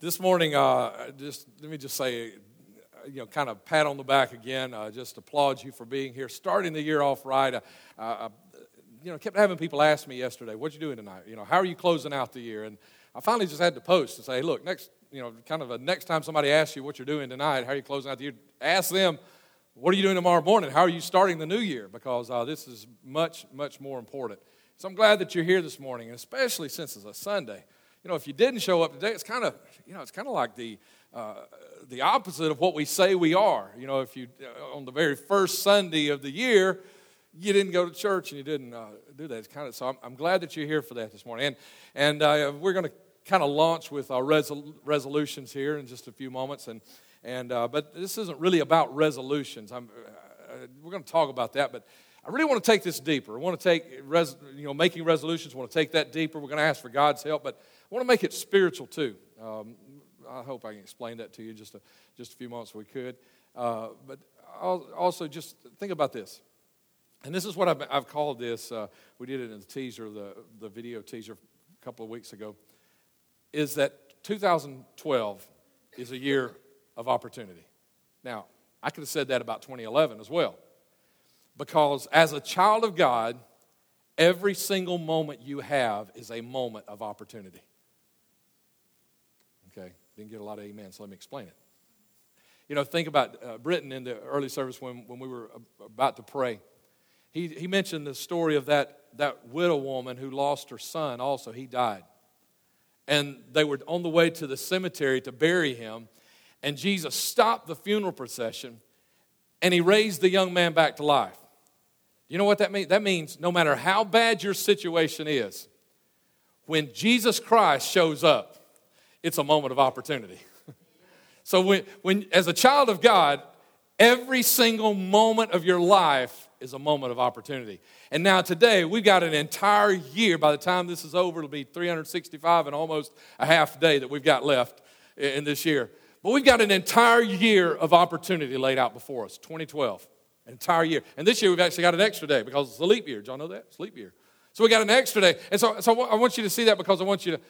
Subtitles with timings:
[0.00, 2.26] This morning, uh, just let me just say,
[3.08, 4.72] you know, kind of pat on the back again.
[4.72, 7.52] Uh, just applaud you for being here, starting the year off right.
[7.52, 7.60] Uh,
[7.98, 8.28] uh,
[9.02, 11.24] you know, kept having people ask me yesterday, "What you doing tonight?
[11.26, 12.78] You know, how are you closing out the year?" And
[13.12, 15.78] I finally just had to post and say, "Look, next, you know, kind of a
[15.78, 18.24] next time somebody asks you what you're doing tonight, how are you closing out the
[18.24, 18.34] year?
[18.60, 19.18] Ask them."
[19.74, 20.70] What are you doing tomorrow morning?
[20.70, 21.88] How are you starting the new year?
[21.88, 24.40] Because uh, this is much, much more important.
[24.76, 27.64] So I'm glad that you're here this morning, and especially since it's a Sunday
[28.08, 29.54] you know, if you didn't show up today, it's kind of,
[29.86, 30.78] you know, it's kind of like the,
[31.12, 31.34] uh,
[31.90, 33.70] the opposite of what we say we are.
[33.76, 36.80] You know, if you, uh, on the very first Sunday of the year,
[37.38, 39.36] you didn't go to church and you didn't uh, do that.
[39.36, 41.48] It's kind of, so I'm, I'm, glad that you're here for that this morning.
[41.48, 41.56] And,
[41.94, 42.92] and uh, we're going to
[43.26, 46.66] kind of launch with our resol- resolutions here in just a few moments.
[46.66, 46.80] And,
[47.22, 49.70] and, uh, but this isn't really about resolutions.
[49.70, 49.90] I'm,
[50.48, 51.86] uh, we're going to talk about that, but
[52.26, 53.36] I really want to take this deeper.
[53.36, 56.38] I want to take, res, you know, making resolutions, want to take that deeper.
[56.38, 57.60] We're going to ask for God's help, but
[57.90, 59.16] I want to make it spiritual too.
[59.42, 59.74] Um,
[60.28, 61.80] I hope I can explain that to you just a,
[62.16, 63.16] just a few moments we could.
[63.56, 64.18] Uh, but
[64.60, 66.40] also, just think about this.
[67.24, 68.70] And this is what I've, I've called this.
[68.70, 72.32] Uh, we did it in the teaser, the, the video teaser a couple of weeks
[72.32, 72.56] ago.
[73.52, 75.48] Is that 2012
[75.96, 76.54] is a year
[76.96, 77.64] of opportunity.
[78.22, 78.46] Now,
[78.82, 80.56] I could have said that about 2011 as well.
[81.56, 83.38] Because as a child of God,
[84.16, 87.62] every single moment you have is a moment of opportunity.
[90.18, 91.54] Didn't get a lot of amen, so let me explain it.
[92.68, 95.48] You know, think about uh, Britton in the early service when, when we were
[95.80, 96.58] about to pray.
[97.30, 101.52] He, he mentioned the story of that, that widow woman who lost her son also.
[101.52, 102.02] He died.
[103.06, 106.08] And they were on the way to the cemetery to bury him.
[106.64, 108.80] And Jesus stopped the funeral procession
[109.62, 111.38] and he raised the young man back to life.
[112.26, 112.88] You know what that means?
[112.88, 115.68] That means no matter how bad your situation is,
[116.66, 118.57] when Jesus Christ shows up,
[119.22, 120.38] it's a moment of opportunity.
[121.42, 123.42] so, when, when, as a child of God,
[123.98, 127.80] every single moment of your life is a moment of opportunity.
[128.10, 130.38] And now, today, we've got an entire year.
[130.38, 134.10] By the time this is over, it'll be 365 and almost a half day that
[134.10, 134.82] we've got left
[135.16, 135.90] in this year.
[136.22, 140.06] But we've got an entire year of opportunity laid out before us 2012,
[140.46, 141.02] an entire year.
[141.16, 143.18] And this year, we've actually got an extra day because it's a leap year.
[143.18, 143.66] Did y'all know that?
[143.68, 144.12] It's leap year.
[144.52, 145.38] So we got an extra day.
[145.52, 147.40] And so, so I want you to see that because I want you to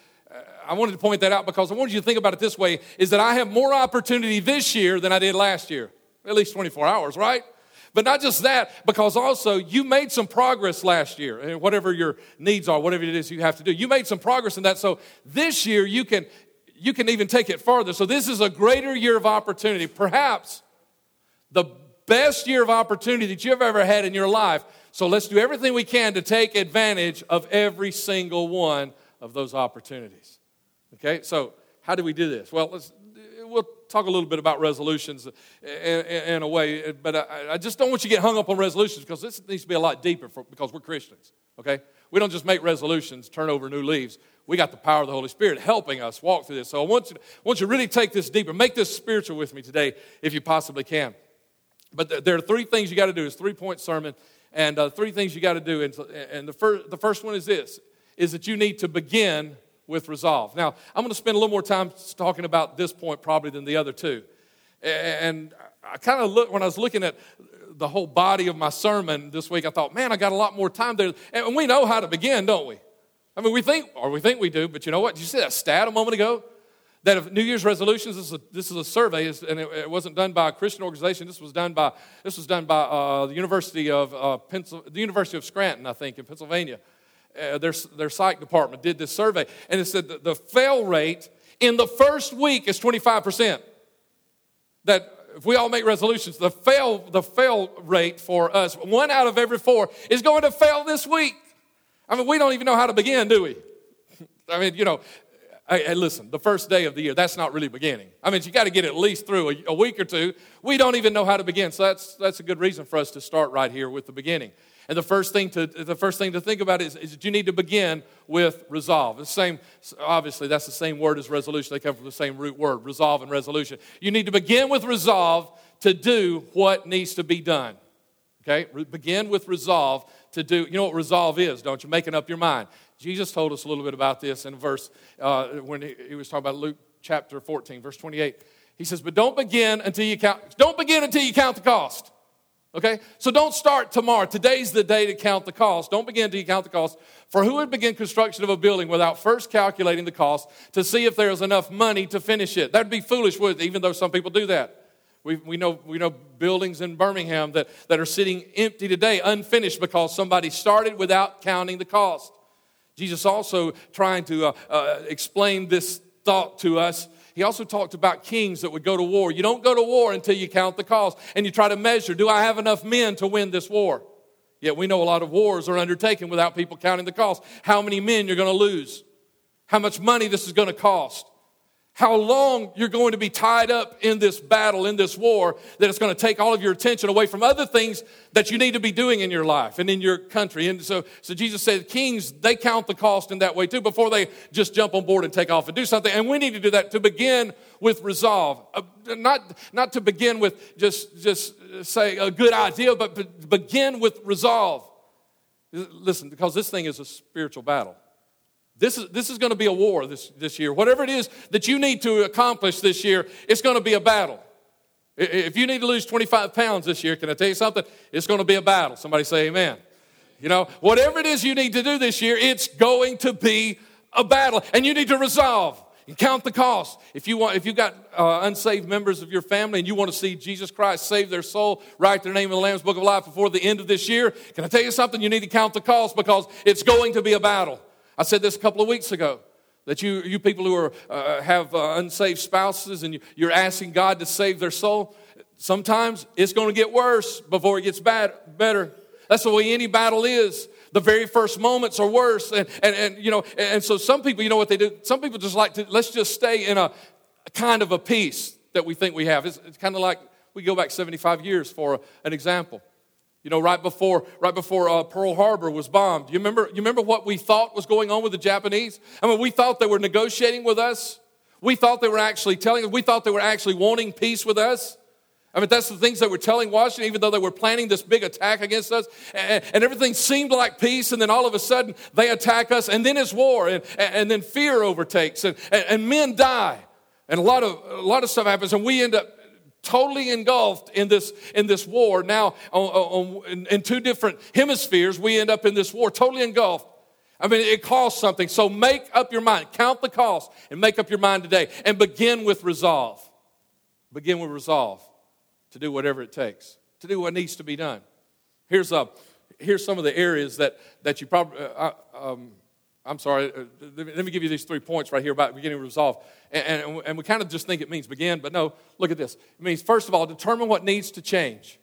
[0.67, 2.57] I wanted to point that out because I wanted you to think about it this
[2.57, 5.91] way is that I have more opportunity this year than I did last year.
[6.25, 7.43] At least 24 hours, right?
[7.93, 12.17] But not just that, because also you made some progress last year, eh, whatever your
[12.37, 13.71] needs are, whatever it is you have to do.
[13.71, 14.77] You made some progress in that.
[14.77, 16.25] So this year you can
[16.81, 17.91] you can even take it further.
[17.91, 19.87] So this is a greater year of opportunity.
[19.87, 20.61] Perhaps
[21.51, 21.65] the
[22.05, 24.63] best year of opportunity that you've ever had in your life.
[24.91, 29.53] So let's do everything we can to take advantage of every single one of those
[29.53, 30.39] opportunities.
[30.95, 32.51] Okay, so how do we do this?
[32.51, 32.91] Well, let's,
[33.43, 35.27] we'll talk a little bit about resolutions
[35.61, 38.49] in, in a way, but I, I, just don't want you to get hung up
[38.49, 41.33] on resolutions because this needs to be a lot deeper for, because we're Christians.
[41.59, 41.79] Okay,
[42.11, 44.17] we don't just make resolutions, turn over new leaves.
[44.47, 46.69] We got the power of the Holy Spirit helping us walk through this.
[46.69, 48.53] So I want you, want you to really take this deeper.
[48.53, 51.13] Make this spiritual with me today if you possibly can.
[51.93, 53.25] But there are three things you got to do.
[53.25, 54.15] It's three point sermon,
[54.53, 55.81] and uh, three things you got to do.
[55.83, 55.93] And,
[56.31, 57.79] and the, fir- the first one is this
[58.19, 59.55] is that you need to begin
[59.87, 60.55] with resolve.
[60.55, 63.63] Now, I'm going to spend a little more time talking about this point probably than
[63.63, 64.23] the other two.
[64.83, 65.53] And
[65.83, 67.15] I kind of look, when I was looking at
[67.71, 70.53] the whole body of my sermon this week, I thought, man, I got a lot
[70.53, 71.13] more time there.
[71.31, 72.77] And we know how to begin, don't we?
[73.37, 75.15] I mean, we think, or we think we do, but you know what?
[75.15, 76.43] Did you see that stat a moment ago?
[77.03, 79.89] That of New Year's resolutions, this is a, this is a survey, and it, it,
[79.89, 81.25] wasn't done by a Christian organization.
[81.27, 81.93] This was done by
[82.25, 86.19] this was done by uh, the University of uh, the University of Scranton, I think,
[86.19, 86.79] in Pennsylvania
[87.37, 91.29] uh, their, their psych department did this survey, and it said that the fail rate
[91.59, 93.61] in the first week is 25%.
[94.85, 99.27] That if we all make resolutions, the fail, the fail rate for us, one out
[99.27, 101.35] of every four, is going to fail this week.
[102.07, 103.55] I mean, we don't even know how to begin, do we?
[104.49, 105.01] I mean, you know,
[105.69, 108.07] hey, hey, listen, the first day of the year, that's not really beginning.
[108.23, 110.33] I mean, you got to get at least through a, a week or two.
[110.63, 113.11] We don't even know how to begin, so that's, that's a good reason for us
[113.11, 114.51] to start right here with the beginning.
[114.89, 117.29] And the first thing to, the first thing to think about is, is that you
[117.29, 119.17] need to begin with resolve.
[119.17, 119.59] The same,
[119.99, 121.75] obviously, that's the same word as resolution.
[121.75, 123.77] They come from the same root word, resolve and resolution.
[124.01, 127.75] You need to begin with resolve to do what needs to be done.
[128.41, 128.67] Okay?
[128.85, 131.89] Begin with resolve to do, you know what resolve is, don't you?
[131.89, 132.67] Making up your mind.
[132.97, 134.89] Jesus told us a little bit about this in verse,
[135.19, 138.41] uh, when he, he was talking about Luke chapter 14, verse 28.
[138.75, 142.11] He says, But don't begin until you count, don't begin until you count the cost.
[142.75, 142.99] Okay?
[143.17, 144.25] So don't start tomorrow.
[144.25, 145.89] Today's the day to count the cost.
[145.89, 146.99] Don't begin to count the cost.
[147.29, 151.05] For who would begin construction of a building without first calculating the cost to see
[151.05, 152.71] if there is enough money to finish it?
[152.71, 154.75] That'd be foolish, would even though some people do that.
[155.23, 159.79] We, we, know, we know buildings in Birmingham that, that are sitting empty today, unfinished,
[159.79, 162.31] because somebody started without counting the cost.
[162.95, 168.23] Jesus also trying to uh, uh, explain this thought to us he also talked about
[168.23, 169.31] kings that would go to war.
[169.31, 172.13] You don't go to war until you count the cost and you try to measure
[172.13, 174.03] do I have enough men to win this war?
[174.61, 177.43] Yet we know a lot of wars are undertaken without people counting the cost.
[177.63, 179.03] How many men you're going to lose?
[179.67, 181.25] How much money this is going to cost?
[181.99, 185.89] How long you're going to be tied up in this battle, in this war, that
[185.89, 188.71] it's going to take all of your attention away from other things that you need
[188.71, 190.69] to be doing in your life and in your country.
[190.69, 194.09] And so, so Jesus said, kings, they count the cost in that way too before
[194.09, 196.09] they just jump on board and take off and do something.
[196.09, 197.51] And we need to do that to begin
[197.81, 198.65] with resolve.
[198.73, 198.83] Uh,
[199.17, 201.53] not, not to begin with just, just
[201.83, 204.89] say a good idea, but begin with resolve.
[205.73, 207.97] Listen, because this thing is a spiritual battle.
[208.79, 210.73] This is, this is going to be a war this, this year.
[210.73, 213.99] Whatever it is that you need to accomplish this year, it's going to be a
[213.99, 214.39] battle.
[215.17, 217.83] If you need to lose 25 pounds this year, can I tell you something?
[218.13, 218.95] It's going to be a battle.
[218.95, 219.77] Somebody say amen.
[220.39, 223.79] You know, whatever it is you need to do this year, it's going to be
[224.13, 224.63] a battle.
[224.73, 227.01] And you need to resolve and count the cost.
[227.13, 230.09] If you want, if you've got uh, unsaved members of your family and you want
[230.09, 233.03] to see Jesus Christ save their soul, write their name in the Lamb's Book of
[233.03, 235.21] Life before the end of this year, can I tell you something?
[235.21, 237.81] You need to count the cost because it's going to be a battle.
[238.19, 239.39] I said this a couple of weeks ago
[239.85, 243.93] that you, you people who are, uh, have uh, unsaved spouses and you, you're asking
[243.93, 245.15] God to save their soul,
[245.55, 248.91] sometimes it's going to get worse before it gets bad, better.
[249.29, 250.67] That's the way any battle is.
[250.91, 252.51] The very first moments are worse.
[252.51, 254.97] And, and, and, you know, and so some people, you know what they do?
[255.03, 256.91] Some people just like to, let's just stay in a,
[257.53, 259.45] kind of a peace that we think we have.
[259.45, 260.19] It's, it's kind of like
[260.53, 262.81] we go back 75 years for an example.
[263.43, 266.29] You know, right before, right before uh, Pearl Harbor was bombed.
[266.29, 268.99] You remember, you remember what we thought was going on with the Japanese?
[269.23, 271.19] I mean, we thought they were negotiating with us.
[271.61, 274.57] We thought they were actually telling us, we thought they were actually wanting peace with
[274.57, 274.97] us.
[275.53, 278.03] I mean, that's the things they were telling Washington, even though they were planning this
[278.03, 279.07] big attack against us.
[279.33, 282.87] And, and everything seemed like peace, and then all of a sudden they attack us,
[282.87, 286.79] and then it's war, and, and then fear overtakes, and, and men die.
[287.27, 289.38] And a lot, of, a lot of stuff happens, and we end up
[289.83, 292.23] totally engulfed in this in this war.
[292.23, 296.43] Now on, on, in, in two different hemispheres we end up in this war totally
[296.43, 296.87] engulfed.
[297.39, 298.47] I mean it costs something.
[298.47, 299.67] So make up your mind.
[299.73, 303.21] Count the cost and make up your mind today and begin with resolve.
[304.11, 305.01] Begin with resolve
[305.71, 308.01] to do whatever it takes to do what needs to be done.
[308.67, 309.05] Here's a uh,
[309.57, 312.51] here's some of the areas that that you probably uh, uh um,
[313.09, 313.63] I'm sorry, uh,
[313.95, 316.23] let me give you these three points right here about beginning resolve.
[316.51, 319.17] And, and, and we kind of just think it means begin, but no, look at
[319.17, 319.33] this.
[319.33, 321.79] It means, first of all, determine what needs to change.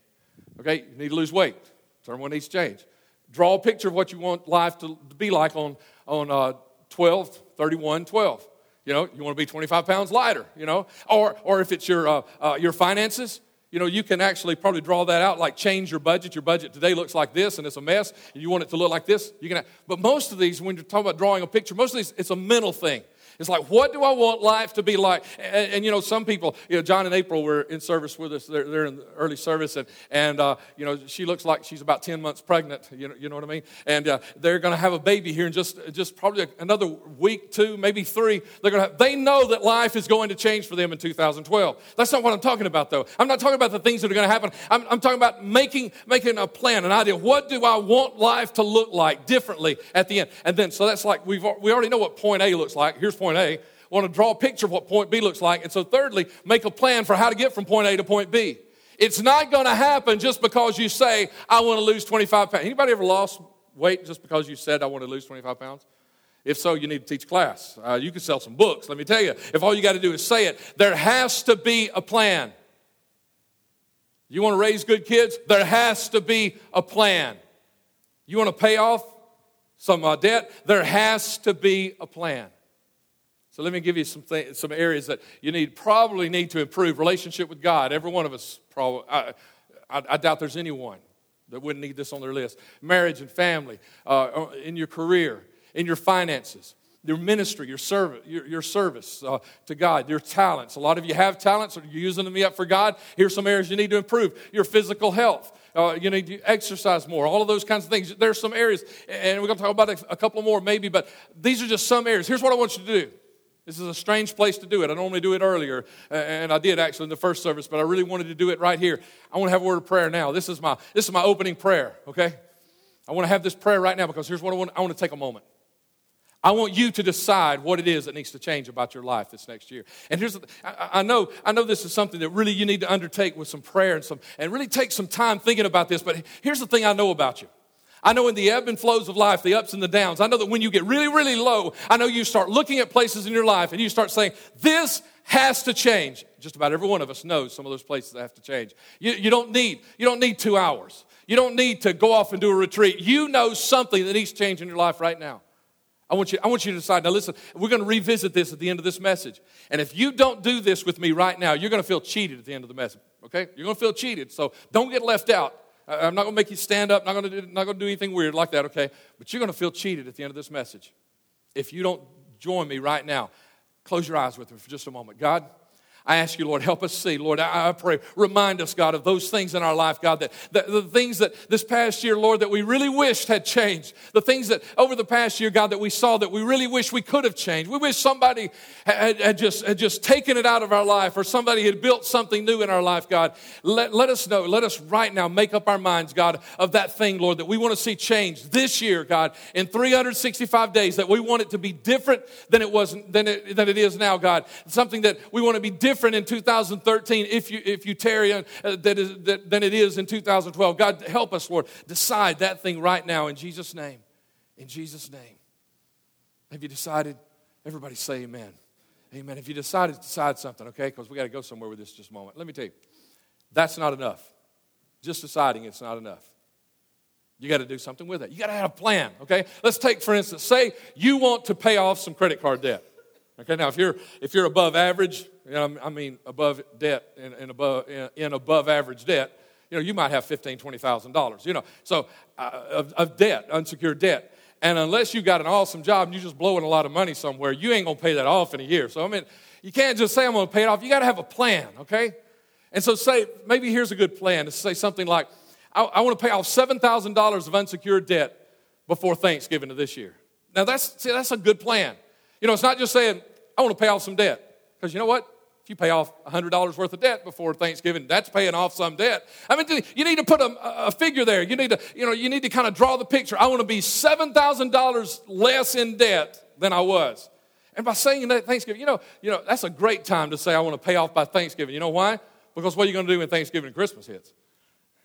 [0.61, 1.57] Okay, you need to lose weight.
[2.03, 2.87] Determine what needs to change.
[3.33, 5.77] Draw a picture of what you want life to be like on,
[6.07, 6.53] on uh,
[6.91, 8.49] 12, 31, 12.
[8.85, 10.87] You know, you want to be 25 pounds lighter, you know.
[11.11, 13.41] Or, or if it's your, uh, uh, your finances,
[13.77, 16.35] you know, you can actually probably draw that out, like change your budget.
[16.35, 18.77] Your budget today looks like this and it's a mess, and you want it to
[18.79, 19.35] look like this.
[19.39, 21.99] You can, but most of these, when you're talking about drawing a picture, most of
[21.99, 23.03] these, it's a mental thing.
[23.39, 25.25] It's like, what do I want life to be like?
[25.39, 28.33] And, and, you know, some people, you know, John and April were in service with
[28.33, 28.47] us.
[28.47, 32.03] They're, they're in early service, and, and uh, you know, she looks like she's about
[32.03, 32.89] 10 months pregnant.
[32.93, 33.63] You know, you know what I mean?
[33.87, 37.53] And uh, they're going to have a baby here in just, just probably another week,
[37.53, 38.43] two, maybe three.
[38.63, 41.95] They're going to they know that life is going to change for them in 2012.
[41.97, 43.07] That's not what I'm talking about, though.
[43.19, 44.51] I'm not talking about the things that are going to happen.
[44.71, 47.17] I'm, I'm talking about making, making a plan, an idea.
[47.17, 50.31] What do I want life to look like differently at the end?
[50.45, 52.99] And then, so that's like, we've, we already know what point A looks like.
[52.99, 53.59] Here's point A
[53.91, 55.63] want to draw a picture of what point B looks like.
[55.63, 58.31] And so, thirdly, make a plan for how to get from point A to point
[58.31, 58.59] B.
[58.99, 62.65] It's not going to happen just because you say, I want to lose 25 pounds.
[62.65, 63.41] Anybody ever lost
[63.75, 65.87] weight just because you said, I want to lose 25 pounds?
[66.45, 67.79] If so, you need to teach class.
[67.83, 68.89] Uh, you can sell some books.
[68.89, 71.43] Let me tell you, if all you got to do is say it, there has
[71.45, 72.53] to be a plan.
[74.29, 75.37] You want to raise good kids?
[75.49, 77.37] There has to be a plan.
[78.27, 79.05] You want to pay off
[79.77, 80.51] some uh, debt?
[80.65, 82.49] There has to be a plan.
[83.57, 86.61] So let me give you some th- some areas that you need probably need to
[86.61, 86.99] improve.
[86.99, 87.91] Relationship with God.
[87.91, 89.05] Every one of us probably.
[89.11, 89.33] I,
[89.89, 90.99] I, I doubt there's anyone
[91.49, 92.59] that wouldn't need this on their list.
[92.83, 95.43] Marriage and family, uh, in your career,
[95.75, 100.77] in your finances, your ministry, your service, your, your service uh, to God, your talents.
[100.77, 102.97] A lot of you have talents, or you're using them up for God.
[103.17, 104.39] Here's some areas you need to improve.
[104.53, 105.59] Your physical health.
[105.75, 107.27] Uh, you need to exercise more.
[107.27, 108.15] All of those kinds of things.
[108.17, 111.09] There's some areas, and we're going to talk about a, a couple more maybe, but
[111.41, 112.27] these are just some areas.
[112.27, 113.11] Here's what I want you to do.
[113.67, 114.91] This is a strange place to do it.
[114.91, 117.83] I normally do it earlier, and I did actually in the first service, but I
[117.83, 119.01] really wanted to do it right here.
[119.33, 120.31] I want to have a word of prayer now.
[120.31, 122.35] This is my, this is my opening prayer, okay?
[123.09, 124.71] I want to have this prayer right now because here's what I want.
[124.77, 125.45] I want to take a moment.
[126.45, 129.33] I want you to decide what it is that needs to change about your life
[129.33, 129.85] this next year.
[130.11, 133.37] And here's, I, know, I know this is something that really you need to undertake
[133.37, 136.05] with some prayer and some, and really take some time thinking about this.
[136.05, 137.49] But here's the thing I know about you.
[138.07, 140.29] I know in the ebb and flows of life, the ups and the downs, I
[140.29, 143.27] know that when you get really, really low, I know you start looking at places
[143.27, 146.25] in your life and you start saying, this has to change.
[146.39, 148.77] Just about every one of us knows some of those places that have to change.
[149.01, 151.05] You, you, don't need, you don't need two hours.
[151.27, 153.01] You don't need to go off and do a retreat.
[153.01, 155.43] You know something that needs change in your life right now.
[156.09, 157.03] I want, you, I want you to decide.
[157.03, 159.41] Now, listen, we're going to revisit this at the end of this message.
[159.69, 162.39] And if you don't do this with me right now, you're going to feel cheated
[162.39, 163.49] at the end of the message, okay?
[163.57, 164.31] You're going to feel cheated.
[164.31, 165.61] So don't get left out.
[165.89, 167.81] I'm not going to make you stand up, not going to, do, not going to
[167.81, 168.91] do anything weird like that, okay?
[169.19, 170.93] But you're going to feel cheated at the end of this message.
[171.55, 172.03] If you don't
[172.39, 173.31] join me right now,
[173.85, 175.19] close your eyes with me for just a moment.
[175.19, 175.45] God,
[176.07, 177.19] I ask you, Lord, help us see.
[177.19, 180.69] Lord, I, pray, remind us, God, of those things in our life, God, that, that
[180.69, 183.93] the things that this past year, Lord, that we really wished had changed.
[184.13, 186.93] The things that over the past year, God, that we saw that we really wish
[186.93, 187.69] we could have changed.
[187.69, 188.51] We wish somebody
[188.85, 192.05] had, had just, had just taken it out of our life or somebody had built
[192.05, 193.35] something new in our life, God.
[193.65, 194.43] Let, let us know.
[194.43, 197.57] Let us right now make up our minds, God, of that thing, Lord, that we
[197.57, 201.59] want to see changed this year, God, in 365 days, that we want it to
[201.59, 204.45] be different than it was, than it, than it is now, God.
[204.69, 208.33] Something that we want to be different different in 2013 if you, if you tarry
[208.33, 210.77] uh, that is, that, than it is in 2012.
[210.77, 211.67] God, help us, Lord.
[211.87, 214.01] Decide that thing right now in Jesus' name.
[214.59, 215.39] In Jesus' name.
[216.53, 217.17] Have you decided?
[217.65, 218.53] Everybody say amen.
[219.15, 219.39] Amen.
[219.39, 221.93] If you decided to decide something, okay, because we got to go somewhere with this
[221.93, 222.37] just a moment.
[222.37, 222.73] Let me tell you,
[223.53, 224.23] that's not enough.
[225.01, 226.23] Just deciding it's not enough.
[227.39, 228.31] You got to do something with it.
[228.31, 229.47] You got to have a plan, okay?
[229.63, 232.85] Let's take, for instance, say you want to pay off some credit card debt.
[233.39, 237.35] Okay, now if you're if you're above average, you know, I mean above debt and,
[237.35, 239.39] and above in, in, above average debt,
[239.71, 241.45] you know, you might have fifteen, twenty thousand dollars.
[241.45, 242.07] You know, so
[242.39, 244.33] uh, of, of debt, unsecured debt.
[244.63, 247.13] And unless you got an awesome job and you're just blowing a lot of money
[247.13, 248.89] somewhere, you ain't gonna pay that off in a year.
[248.89, 249.25] So I mean,
[249.63, 250.83] you can't just say I'm gonna pay it off.
[250.83, 252.13] You got to have a plan, okay?
[252.73, 255.29] And so say maybe here's a good plan to say something like,
[255.75, 258.35] I, I want to pay off seven thousand dollars of unsecured debt
[258.89, 260.15] before Thanksgiving of this year.
[260.55, 261.97] Now that's see, that's a good plan.
[262.41, 263.23] You know, it's not just saying,
[263.57, 264.43] I want to pay off some debt.
[264.79, 265.27] Because you know what?
[265.65, 269.27] If you pay off $100 worth of debt before Thanksgiving, that's paying off some debt.
[269.51, 271.43] I mean, you need to put a, a figure there.
[271.43, 273.37] You need to, you know, you need to kind of draw the picture.
[273.37, 277.29] I want to be $7,000 less in debt than I was.
[277.75, 280.55] And by saying that Thanksgiving, you know, you know, that's a great time to say
[280.55, 281.75] I want to pay off by Thanksgiving.
[281.75, 282.21] You know why?
[282.55, 284.33] Because what are you going to do when Thanksgiving and Christmas hits?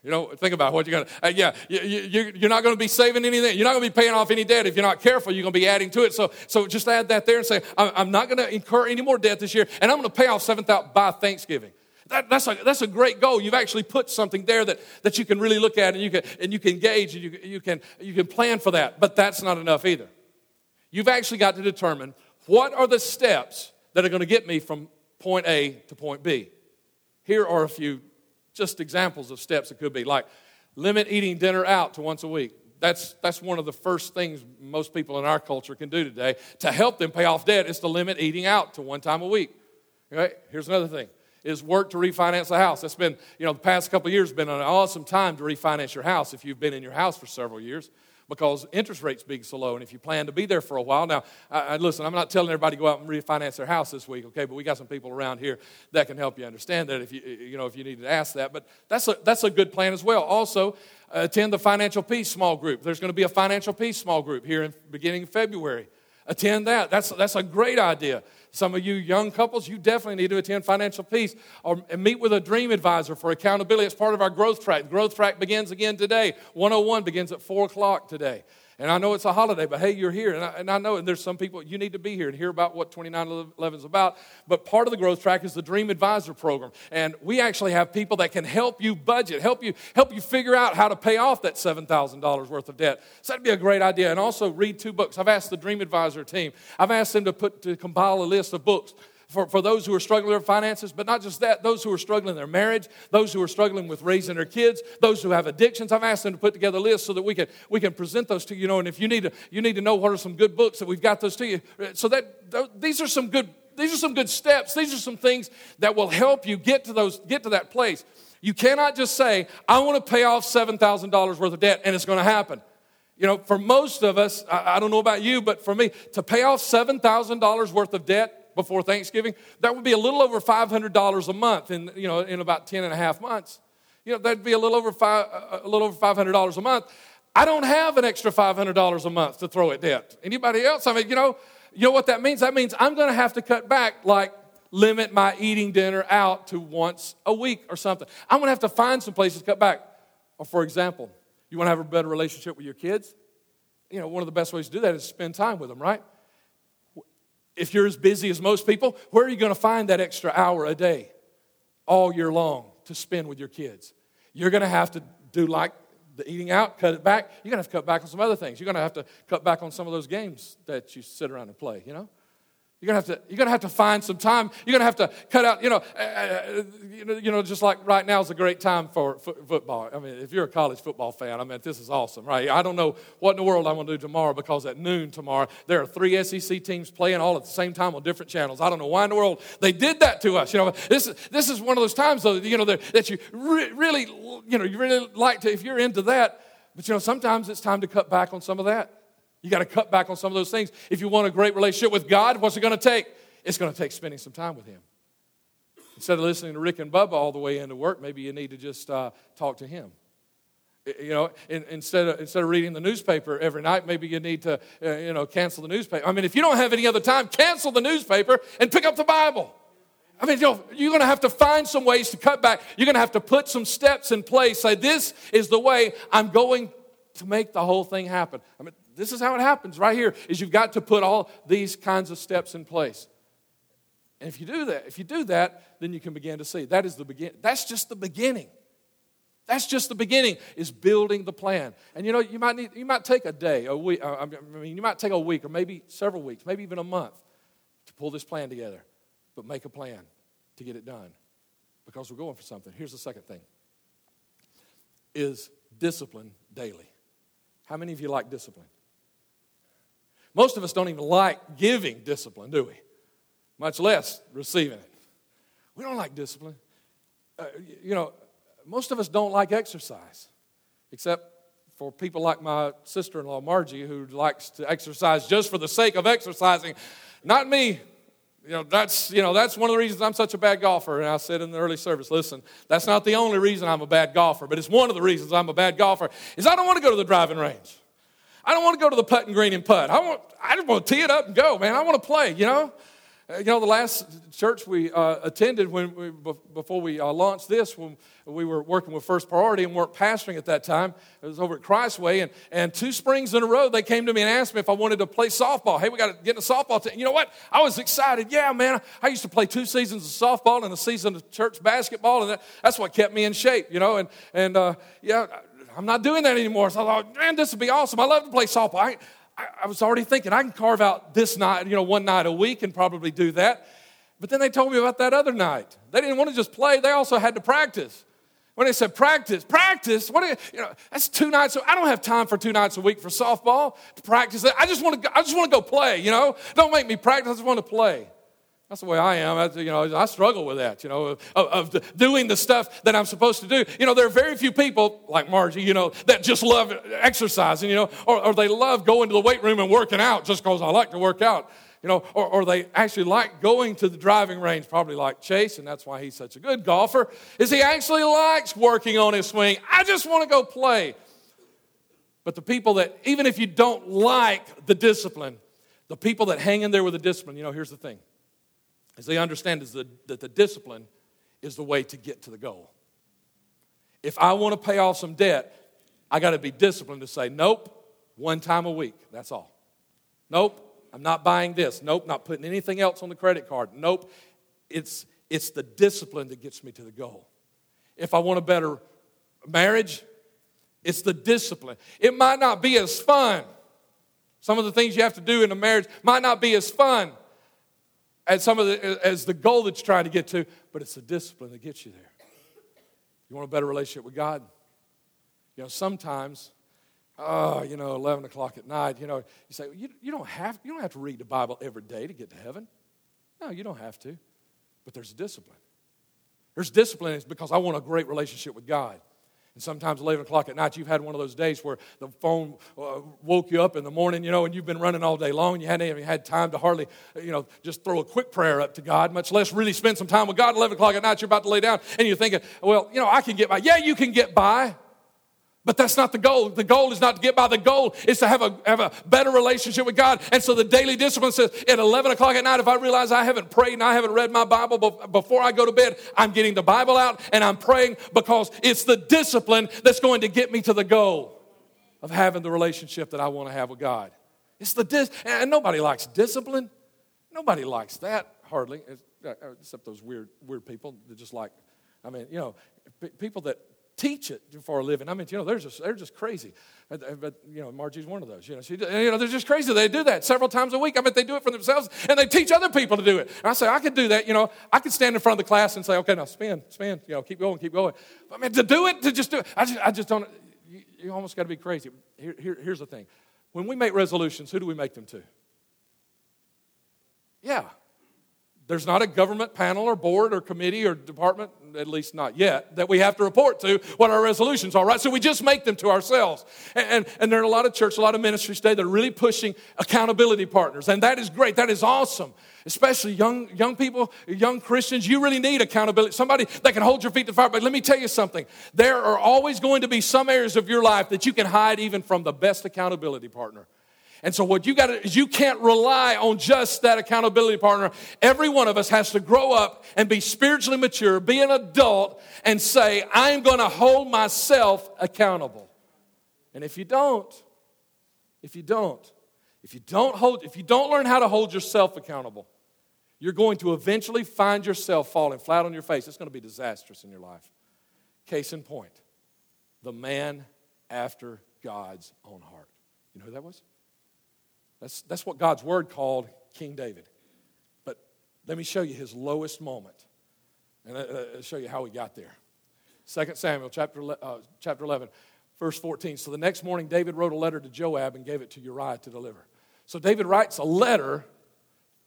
[0.03, 2.73] You know, think about what you're going to, uh, yeah, you, you, you're not going
[2.73, 3.55] to be saving anything.
[3.55, 4.65] You're not going to be paying off any debt.
[4.65, 6.13] If you're not careful, you're going to be adding to it.
[6.13, 9.19] So, so just add that there and say, I'm not going to incur any more
[9.19, 11.71] debt this year, and I'm going to pay off 7,000 by Thanksgiving.
[12.07, 13.39] That, that's, a, that's a great goal.
[13.39, 16.23] You've actually put something there that, that you can really look at and you can,
[16.41, 18.99] and you can gauge and you, you, can, you can plan for that.
[18.99, 20.09] But that's not enough either.
[20.89, 22.13] You've actually got to determine
[22.47, 24.89] what are the steps that are going to get me from
[25.19, 26.49] point A to point B.
[27.23, 28.01] Here are a few
[28.53, 30.03] just examples of steps it could be.
[30.03, 30.25] Like
[30.75, 32.53] limit eating dinner out to once a week.
[32.79, 36.35] That's that's one of the first things most people in our culture can do today.
[36.59, 39.27] To help them pay off debt is to limit eating out to one time a
[39.27, 39.55] week.
[40.11, 41.07] Okay here's another thing.
[41.43, 42.81] Is work to refinance the house.
[42.81, 46.03] That's been you know the past couple years been an awesome time to refinance your
[46.03, 47.89] house if you've been in your house for several years
[48.31, 49.75] because interest rates being so low.
[49.75, 52.13] And if you plan to be there for a while, now, I, I, listen, I'm
[52.13, 54.45] not telling everybody to go out and refinance their house this week, okay?
[54.45, 55.59] But we got some people around here
[55.91, 58.35] that can help you understand that if you, you know, if you need to ask
[58.35, 58.53] that.
[58.53, 60.23] But that's a, that's a good plan as well.
[60.23, 60.77] Also,
[61.09, 62.81] attend the Financial Peace small group.
[62.83, 65.89] There's going to be a Financial Peace small group here in beginning of February.
[66.25, 66.89] Attend that.
[66.89, 68.23] That's, that's a great idea.
[68.51, 72.33] Some of you young couples, you definitely need to attend Financial Peace or meet with
[72.33, 73.85] a dream advisor for accountability.
[73.85, 74.83] It's part of our growth track.
[74.83, 76.33] The growth track begins again today.
[76.53, 78.43] 101 begins at 4 o'clock today.
[78.81, 80.33] And I know it's a holiday, but hey, you're here.
[80.33, 82.35] And I, and I know and there's some people, you need to be here and
[82.35, 84.17] hear about what 2911 is about.
[84.47, 86.71] But part of the growth track is the Dream Advisor program.
[86.89, 90.55] And we actually have people that can help you budget, help you, help you figure
[90.55, 93.03] out how to pay off that $7,000 worth of debt.
[93.21, 94.09] So that'd be a great idea.
[94.09, 95.19] And also read two books.
[95.19, 98.51] I've asked the Dream Advisor team, I've asked them to put to compile a list
[98.53, 98.95] of books
[99.31, 101.97] for, for those who are struggling with finances, but not just that, those who are
[101.97, 105.47] struggling in their marriage, those who are struggling with raising their kids, those who have
[105.47, 105.93] addictions.
[105.93, 108.27] I've asked them to put together a list so that we can, we can present
[108.27, 108.67] those to you.
[108.67, 110.79] know, and if you need, to, you need to know what are some good books
[110.79, 111.61] that we've got those to you.
[111.93, 114.73] So that these are some good these are some good steps.
[114.73, 118.03] These are some things that will help you get to those get to that place.
[118.41, 122.05] You cannot just say, I want to pay off $7,000 worth of debt, and it's
[122.05, 122.61] going to happen.
[123.15, 125.91] You know, for most of us, I, I don't know about you, but for me,
[126.13, 130.39] to pay off $7,000 worth of debt before Thanksgiving, that would be a little over
[130.39, 133.59] $500 a month in, you know, in about 10 and a half months.
[134.05, 135.27] You know, that'd be a little over, five,
[135.63, 136.85] a little over $500 a month.
[137.35, 140.17] I don't have an extra $500 a month to throw at debt.
[140.23, 140.87] Anybody else?
[140.87, 141.37] I mean, you know,
[141.73, 142.41] you know what that means?
[142.41, 144.33] That means I'm going to have to cut back, like
[144.71, 148.07] limit my eating dinner out to once a week or something.
[148.29, 149.81] I'm going to have to find some places to cut back.
[150.37, 151.09] Or, for example,
[151.49, 153.13] you want to have a better relationship with your kids?
[153.89, 155.79] You know, one of the best ways to do that is spend time with them,
[155.79, 156.01] right?
[157.55, 160.31] If you're as busy as most people, where are you going to find that extra
[160.35, 161.11] hour a day
[161.85, 163.93] all year long to spend with your kids?
[164.33, 165.73] You're going to have to do like
[166.15, 167.31] the eating out, cut it back.
[167.43, 168.59] You're going to have to cut back on some other things.
[168.59, 171.31] You're going to have to cut back on some of those games that you sit
[171.31, 172.09] around and play, you know?
[172.81, 174.49] You're gonna have to, you're gonna have to find some time.
[174.65, 177.61] You're gonna have to cut out, you know, uh, uh you know, you know, just
[177.61, 179.87] like right now is a great time for football.
[179.93, 182.49] I mean, if you're a college football fan, I mean, this is awesome, right?
[182.49, 185.47] I don't know what in the world I'm gonna do tomorrow because at noon tomorrow
[185.67, 188.59] there are three SEC teams playing all at the same time on different channels.
[188.61, 190.51] I don't know why in the world they did that to us.
[190.51, 193.71] You know, this this is one of those times though, you know, that you re-
[193.73, 194.07] really,
[194.47, 196.41] you know, you really like to if you're into that.
[196.75, 199.00] But you know, sometimes it's time to cut back on some of that.
[199.41, 200.71] You got to cut back on some of those things.
[200.89, 203.07] If you want a great relationship with God, what's it going to take?
[203.43, 204.81] It's going to take spending some time with Him.
[205.95, 208.51] Instead of listening to Rick and Bubba all the way into work, maybe you need
[208.51, 209.91] to just uh, talk to Him.
[210.99, 214.41] You know, in, instead of, instead of reading the newspaper every night, maybe you need
[214.43, 216.07] to, uh, you know, cancel the newspaper.
[216.07, 218.95] I mean, if you don't have any other time, cancel the newspaper and pick up
[218.95, 219.53] the Bible.
[220.19, 222.61] I mean, you're going to have to find some ways to cut back.
[222.77, 224.61] You're going to have to put some steps in place.
[224.61, 226.71] Say, this is the way I'm going
[227.15, 228.39] to make the whole thing happen.
[228.59, 231.31] I mean, this is how it happens right here is you've got to put all
[231.47, 233.07] these kinds of steps in place.
[234.19, 236.65] And if you do that, if you do that, then you can begin to see.
[236.65, 238.47] That is the begin that's just the beginning.
[239.47, 241.73] That's just the beginning is building the plan.
[241.95, 244.25] And you know, you might need you might take a day, a week, uh, I
[244.25, 247.19] mean you might take a week or maybe several weeks, maybe even a month
[247.87, 248.83] to pull this plan together.
[249.35, 250.01] But make a plan
[250.57, 251.09] to get it done.
[251.87, 252.71] Because we're going for something.
[252.77, 253.41] Here's the second thing.
[255.15, 256.91] Is discipline daily.
[257.63, 258.67] How many of you like discipline?
[260.33, 262.73] Most of us don't even like giving discipline, do we?
[263.59, 264.91] Much less receiving it.
[265.75, 266.55] We don't like discipline.
[267.37, 267.45] Uh,
[267.83, 268.13] you know,
[268.65, 270.29] most of us don't like exercise,
[270.91, 271.23] except
[271.75, 275.67] for people like my sister in law, Margie, who likes to exercise just for the
[275.67, 276.75] sake of exercising.
[277.23, 277.79] Not me.
[278.43, 280.99] You know, that's, you know, that's one of the reasons I'm such a bad golfer.
[280.99, 283.87] And I said in the early service, listen, that's not the only reason I'm a
[283.87, 286.65] bad golfer, but it's one of the reasons I'm a bad golfer, is I don't
[286.65, 287.77] want to go to the driving range.
[288.43, 289.89] I don't want to go to the putting green and putt.
[289.89, 291.75] I want, I just want to tee it up and go, man.
[291.75, 292.73] I want to play, you know?
[293.31, 296.09] Uh, you know, the last church we uh, attended when we,
[296.53, 300.37] before we uh, launched this, when we were working with First Priority and weren't pastoring
[300.37, 303.69] at that time, it was over at Christway, and, and two springs in a row,
[303.69, 305.79] they came to me and asked me if I wanted to play softball.
[305.79, 306.97] Hey, we got to get in a softball team.
[306.97, 307.31] You know what?
[307.51, 308.31] I was excited.
[308.31, 311.61] Yeah, man, I used to play two seasons of softball and a season of church
[311.61, 315.27] basketball, and that, that's what kept me in shape, you know, and, and uh, yeah,
[315.75, 316.69] I'm not doing that anymore.
[316.69, 317.99] So I thought, man, this would be awesome.
[317.99, 318.75] I love to play softball.
[318.75, 318.97] I,
[319.37, 322.25] I, I was already thinking I can carve out this night, you know, one night
[322.25, 323.67] a week and probably do that.
[324.19, 325.77] But then they told me about that other night.
[325.91, 328.05] They didn't want to just play, they also had to practice.
[328.55, 331.53] When they said practice, practice, what do you, you know, that's two nights.
[331.53, 334.45] So I don't have time for two nights a week for softball to practice.
[334.45, 336.01] I just want to, go, I just want to go play.
[336.01, 337.31] You know, don't make me practice.
[337.31, 338.07] I just want to play.
[338.71, 339.37] That's the way I am.
[339.37, 342.95] I, you know, I struggle with that, you know, of, of, doing the stuff that
[342.95, 343.65] I'm supposed to do.
[343.77, 347.69] You know, there are very few people like Margie, you know, that just love exercising,
[347.69, 350.41] you know, or, or they love going to the weight room and working out just
[350.41, 351.51] because I like to work out,
[351.83, 355.57] you know, or, or they actually like going to the driving range, probably like Chase,
[355.57, 359.27] and that's why he's such a good golfer, is he actually likes working on his
[359.27, 359.57] swing.
[359.69, 360.95] I just want to go play.
[362.23, 365.39] But the people that, even if you don't like the discipline,
[365.89, 367.99] the people that hang in there with the discipline, you know, here's the thing
[369.01, 370.85] as they understand is the, that the discipline
[371.41, 372.71] is the way to get to the goal.
[374.03, 375.55] If I want to pay off some debt,
[376.11, 377.83] I got to be disciplined to say, nope,
[378.15, 379.59] one time a week, that's all.
[380.29, 381.81] Nope, I'm not buying this.
[381.81, 383.69] Nope, not putting anything else on the credit card.
[383.73, 384.11] Nope,
[384.69, 387.27] it's, it's the discipline that gets me to the goal.
[387.97, 388.77] If I want a better
[389.47, 390.03] marriage,
[390.83, 391.77] it's the discipline.
[391.99, 393.45] It might not be as fun.
[394.41, 396.69] Some of the things you have to do in a marriage might not be as
[396.69, 397.13] fun,
[398.27, 400.95] as some of the, as the goal that you're trying to get to, but it's
[400.95, 402.11] the discipline that gets you there.
[403.29, 404.41] You want a better relationship with God?
[405.55, 406.51] You know, sometimes,
[407.17, 410.59] oh, you know, 11 o'clock at night, you know, you say, you, you, don't have,
[410.63, 412.67] you don't have to read the Bible every day to get to heaven.
[413.39, 414.17] No, you don't have to.
[414.85, 415.57] But there's a discipline.
[416.55, 418.99] There's discipline because I want a great relationship with God.
[419.53, 422.55] And sometimes 11 o'clock at night, you've had one of those days where the phone
[422.77, 425.33] uh, woke you up in the morning, you know, and you've been running all day
[425.33, 425.59] long.
[425.59, 428.75] You hadn't even had time to hardly, you know, just throw a quick prayer up
[428.75, 430.55] to God, much less really spend some time with God.
[430.55, 433.09] 11 o'clock at night, you're about to lay down, and you're thinking, well, you know,
[433.09, 433.57] I can get by.
[433.57, 434.75] Yeah, you can get by.
[435.63, 436.49] But that's not the goal.
[436.49, 437.47] The goal is not to get by.
[437.47, 440.19] The goal is to have a, have a better relationship with God.
[440.31, 443.23] And so the daily discipline says at 11 o'clock at night, if I realize I
[443.23, 444.79] haven't prayed and I haven't read my Bible
[445.11, 448.85] before I go to bed, I'm getting the Bible out and I'm praying because it's
[448.85, 451.39] the discipline that's going to get me to the goal
[452.01, 454.11] of having the relationship that I want to have with God.
[454.59, 456.71] It's the dis, and nobody likes discipline.
[457.31, 458.81] Nobody likes that hardly,
[459.25, 461.51] uh, except those weird, weird people that just like,
[462.03, 462.55] I mean, you know,
[463.19, 463.59] people that
[464.01, 465.07] teach it for a living.
[465.07, 466.53] I mean, you know, they're just, they're just crazy.
[466.89, 468.47] But, but, you know, Margie's one of those.
[468.47, 469.71] You know, she, you know, they're just crazy.
[469.73, 470.97] They do that several times a week.
[470.97, 473.29] I mean, they do it for themselves and they teach other people to do it.
[473.37, 474.27] And I say, I could do that.
[474.27, 476.63] You know, I could stand in front of the class and say, okay, now spin,
[476.69, 477.93] spin, you know, keep going, keep going.
[478.27, 480.27] But I mean, to do it, to just do it, I just, I just don't,
[480.67, 481.91] you, you almost got to be crazy.
[482.17, 483.05] Here, here, here's the thing.
[483.51, 485.21] When we make resolutions, who do we make them to?
[487.43, 487.65] Yeah,
[488.71, 492.75] there's not a government panel or board or committee or department, at least not yet,
[492.77, 495.01] that we have to report to what our resolutions are, right?
[495.01, 496.45] So we just make them to ourselves.
[496.73, 498.81] And, and, and there are a lot of churches, a lot of ministries today that
[498.81, 500.87] are really pushing accountability partners.
[500.87, 501.57] And that is great.
[501.57, 502.33] That is awesome.
[502.65, 506.13] Especially young, young people, young Christians, you really need accountability.
[506.13, 507.49] Somebody that can hold your feet to fire.
[507.49, 508.45] But let me tell you something.
[508.73, 511.79] There are always going to be some areas of your life that you can hide
[511.79, 513.67] even from the best accountability partner.
[514.23, 517.91] And so, what you got is you can't rely on just that accountability partner.
[518.21, 522.21] Every one of us has to grow up and be spiritually mature, be an adult,
[522.45, 525.69] and say, I'm going to hold myself accountable.
[526.53, 527.33] And if you don't,
[528.43, 529.11] if you don't,
[529.63, 532.47] if you don't hold, if you don't learn how to hold yourself accountable,
[533.19, 536.07] you're going to eventually find yourself falling flat on your face.
[536.07, 537.49] It's going to be disastrous in your life.
[538.27, 539.01] Case in point,
[539.81, 540.45] the man
[540.89, 542.67] after God's own heart.
[543.13, 543.61] You know who that was?
[544.81, 547.07] That's, that's what God's word called King David.
[547.85, 547.97] But
[548.47, 549.95] let me show you his lowest moment.
[550.85, 552.35] And I'll show you how he got there.
[553.13, 555.09] 2 Samuel chapter, uh, chapter 11,
[555.59, 556.17] verse 14.
[556.17, 558.97] So the next morning, David wrote a letter to Joab and gave it to Uriah
[559.03, 559.45] to deliver.
[559.85, 561.25] So David writes a letter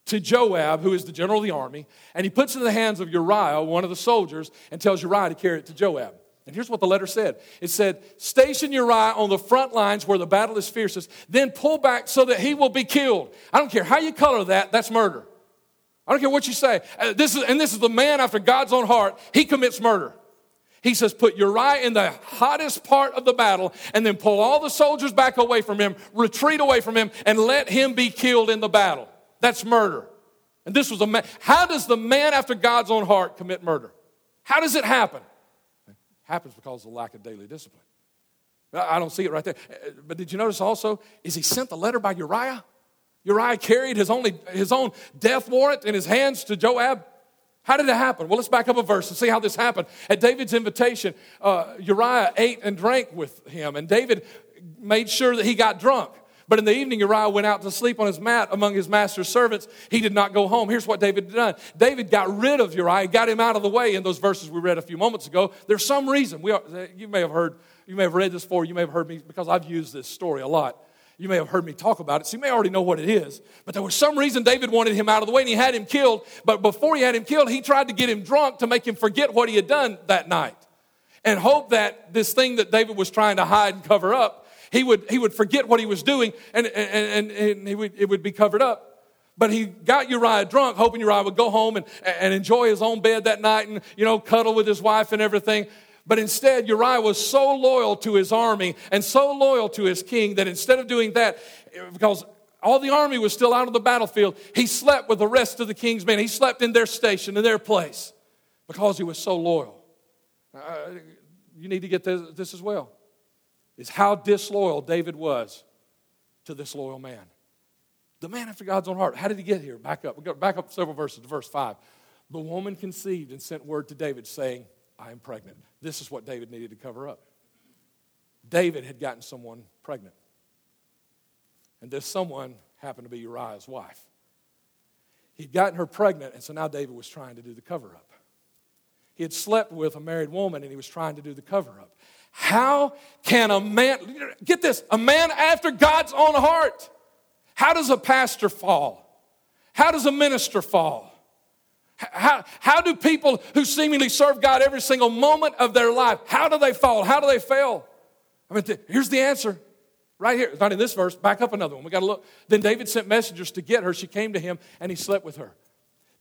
[0.07, 2.73] to Joab, who is the general of the army, and he puts it in the
[2.73, 6.15] hands of Uriah, one of the soldiers, and tells Uriah to carry it to Joab.
[6.46, 10.18] And here's what the letter said it said, Station Uriah on the front lines where
[10.18, 13.35] the battle is fiercest, then pull back so that he will be killed.
[13.52, 15.24] I don't care how you color that, that's murder.
[16.07, 16.83] I don't care what you say.
[16.98, 19.18] Uh, this is, and this is the man after God's own heart.
[19.33, 20.12] He commits murder.
[20.83, 24.61] He says, Put Uriah in the hottest part of the battle, and then pull all
[24.61, 28.50] the soldiers back away from him, retreat away from him, and let him be killed
[28.50, 29.09] in the battle.
[29.40, 30.07] That's murder.
[30.66, 31.24] And this was a man.
[31.40, 33.94] How does the man after God's own heart commit murder?
[34.42, 35.22] How does it happen?
[36.25, 37.83] Happens because of the lack of daily discipline.
[38.73, 39.55] I don't see it right there.
[40.07, 42.65] But did you notice also, is he sent the letter by Uriah?
[43.23, 47.05] Uriah carried his, only, his own death warrant in his hands to Joab.
[47.63, 48.29] How did it happen?
[48.29, 49.87] Well, let's back up a verse and see how this happened.
[50.11, 54.27] At David's invitation, uh, Uriah ate and drank with him, and David
[54.79, 56.11] made sure that he got drunk.
[56.46, 59.28] But in the evening, Uriah went out to sleep on his mat among his master's
[59.28, 59.66] servants.
[59.90, 60.68] He did not go home.
[60.68, 63.94] Here's what David done David got rid of Uriah, got him out of the way
[63.94, 65.52] in those verses we read a few moments ago.
[65.66, 66.42] There's some reason.
[66.42, 66.62] We are,
[66.96, 69.20] you may have heard, you may have read this before, you may have heard me,
[69.26, 70.78] because I've used this story a lot.
[71.16, 73.09] You may have heard me talk about it, so you may already know what it
[73.09, 73.40] is.
[73.64, 75.74] But there was some reason David wanted him out of the way and he had
[75.74, 76.26] him killed.
[76.44, 78.96] But before he had him killed, he tried to get him drunk to make him
[78.96, 80.57] forget what he had done that night
[81.24, 84.43] and hope that this thing that David was trying to hide and cover up
[84.75, 88.09] he would, he would forget what he was doing and, and, and, and would, it
[88.09, 89.05] would be covered up.
[89.39, 93.01] But he got Uriah drunk, hoping Uriah would go home and, and enjoy his own
[93.01, 95.67] bed that night and, you know, cuddle with his wife and everything.
[96.07, 100.35] But instead, Uriah was so loyal to his army and so loyal to his king
[100.35, 101.39] that instead of doing that,
[101.93, 102.25] because
[102.61, 105.69] all the army was still out on the battlefield, he slept with the rest of
[105.69, 106.19] the king's men.
[106.19, 108.13] He slept in their station, in their place,
[108.67, 109.85] because he was so loyal.
[110.53, 110.91] Uh,
[111.57, 112.91] you need to get this, this as well
[113.77, 115.65] is how disloyal David was
[116.45, 117.25] to this loyal man.
[118.21, 119.17] The man after God's own heart.
[119.17, 119.77] How did he get here?
[119.79, 120.17] Back up.
[120.17, 121.77] We got back up several verses to verse 5.
[122.31, 124.65] The woman conceived and sent word to David saying,
[124.99, 125.59] I am pregnant.
[125.83, 127.21] This is what David needed to cover up.
[128.49, 130.15] David had gotten someone pregnant.
[131.83, 134.01] And this someone happened to be Uriah's wife.
[135.35, 138.11] He'd gotten her pregnant, and so now David was trying to do the cover up.
[139.15, 141.81] He had slept with a married woman, and he was trying to do the cover
[141.81, 141.93] up.
[142.37, 146.90] How can a man, get this, a man after God's own heart,
[147.55, 149.23] how does a pastor fall?
[149.73, 151.12] How does a minister fall?
[151.94, 156.49] How, how do people who seemingly serve God every single moment of their life, how
[156.49, 157.05] do they fall?
[157.05, 157.87] How do they fail?
[158.51, 159.61] I mean, th- here's the answer.
[160.18, 161.14] Right here, it's not in this verse.
[161.14, 161.85] Back up another one.
[161.85, 162.25] We got to look.
[162.49, 163.94] Then David sent messengers to get her.
[163.94, 165.55] She came to him and he slept with her.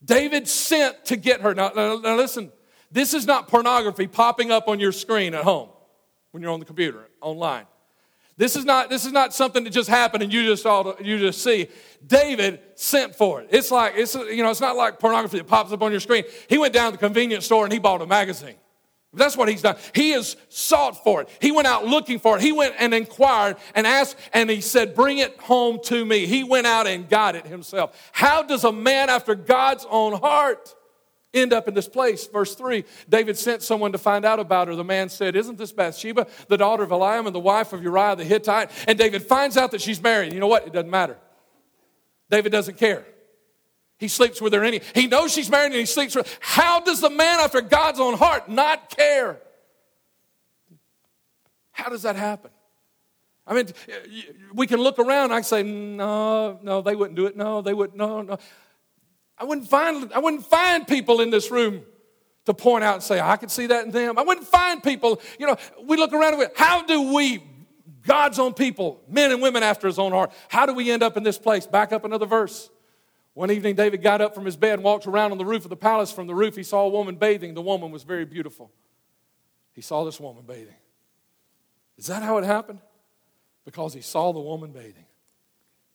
[0.04, 1.56] David sent to get her.
[1.56, 2.52] Now, now, now listen,
[2.92, 5.70] this is not pornography popping up on your screen at home
[6.34, 7.64] when you're on the computer, online.
[8.36, 11.16] This is not, this is not something that just happened and you just saw, you
[11.16, 11.68] just see.
[12.04, 13.50] David sent for it.
[13.52, 16.24] It's like, it's, you know, it's not like pornography that pops up on your screen.
[16.48, 18.56] He went down to the convenience store and he bought a magazine.
[19.12, 19.76] That's what he's done.
[19.94, 21.28] He has sought for it.
[21.40, 22.42] He went out looking for it.
[22.42, 26.26] He went and inquired and asked, and he said, Bring it home to me.
[26.26, 28.10] He went out and got it himself.
[28.10, 30.74] How does a man after God's own heart
[31.34, 32.26] end up in this place?
[32.26, 34.76] Verse 3 David sent someone to find out about her.
[34.76, 38.16] The man said, Isn't this Bathsheba, the daughter of Eliam and the wife of Uriah
[38.16, 38.70] the Hittite?
[38.86, 40.32] And David finds out that she's married.
[40.32, 40.66] You know what?
[40.66, 41.18] It doesn't matter.
[42.30, 43.04] David doesn't care.
[43.98, 44.80] He sleeps with her any.
[44.94, 46.38] He knows she's married and he sleeps with her.
[46.40, 49.40] How does the man after God's own heart not care?
[51.70, 52.50] How does that happen?
[53.46, 53.68] I mean,
[54.54, 55.32] we can look around.
[55.32, 57.36] I say, no, no, they wouldn't do it.
[57.36, 57.96] No, they wouldn't.
[57.98, 58.38] No, no.
[59.38, 60.12] I wouldn't find.
[60.12, 61.82] I wouldn't find people in this room
[62.44, 64.18] to point out and say, I could see that in them.
[64.18, 65.20] I wouldn't find people.
[65.38, 67.42] You know, we look around and we, how do we,
[68.02, 71.16] God's own people, men and women after His own heart, how do we end up
[71.16, 71.66] in this place?
[71.66, 72.70] Back up another verse.
[73.34, 75.68] One evening, David got up from his bed and walked around on the roof of
[75.68, 76.12] the palace.
[76.12, 77.54] From the roof, he saw a woman bathing.
[77.54, 78.70] The woman was very beautiful.
[79.72, 80.76] He saw this woman bathing.
[81.98, 82.78] Is that how it happened?
[83.64, 85.06] Because he saw the woman bathing.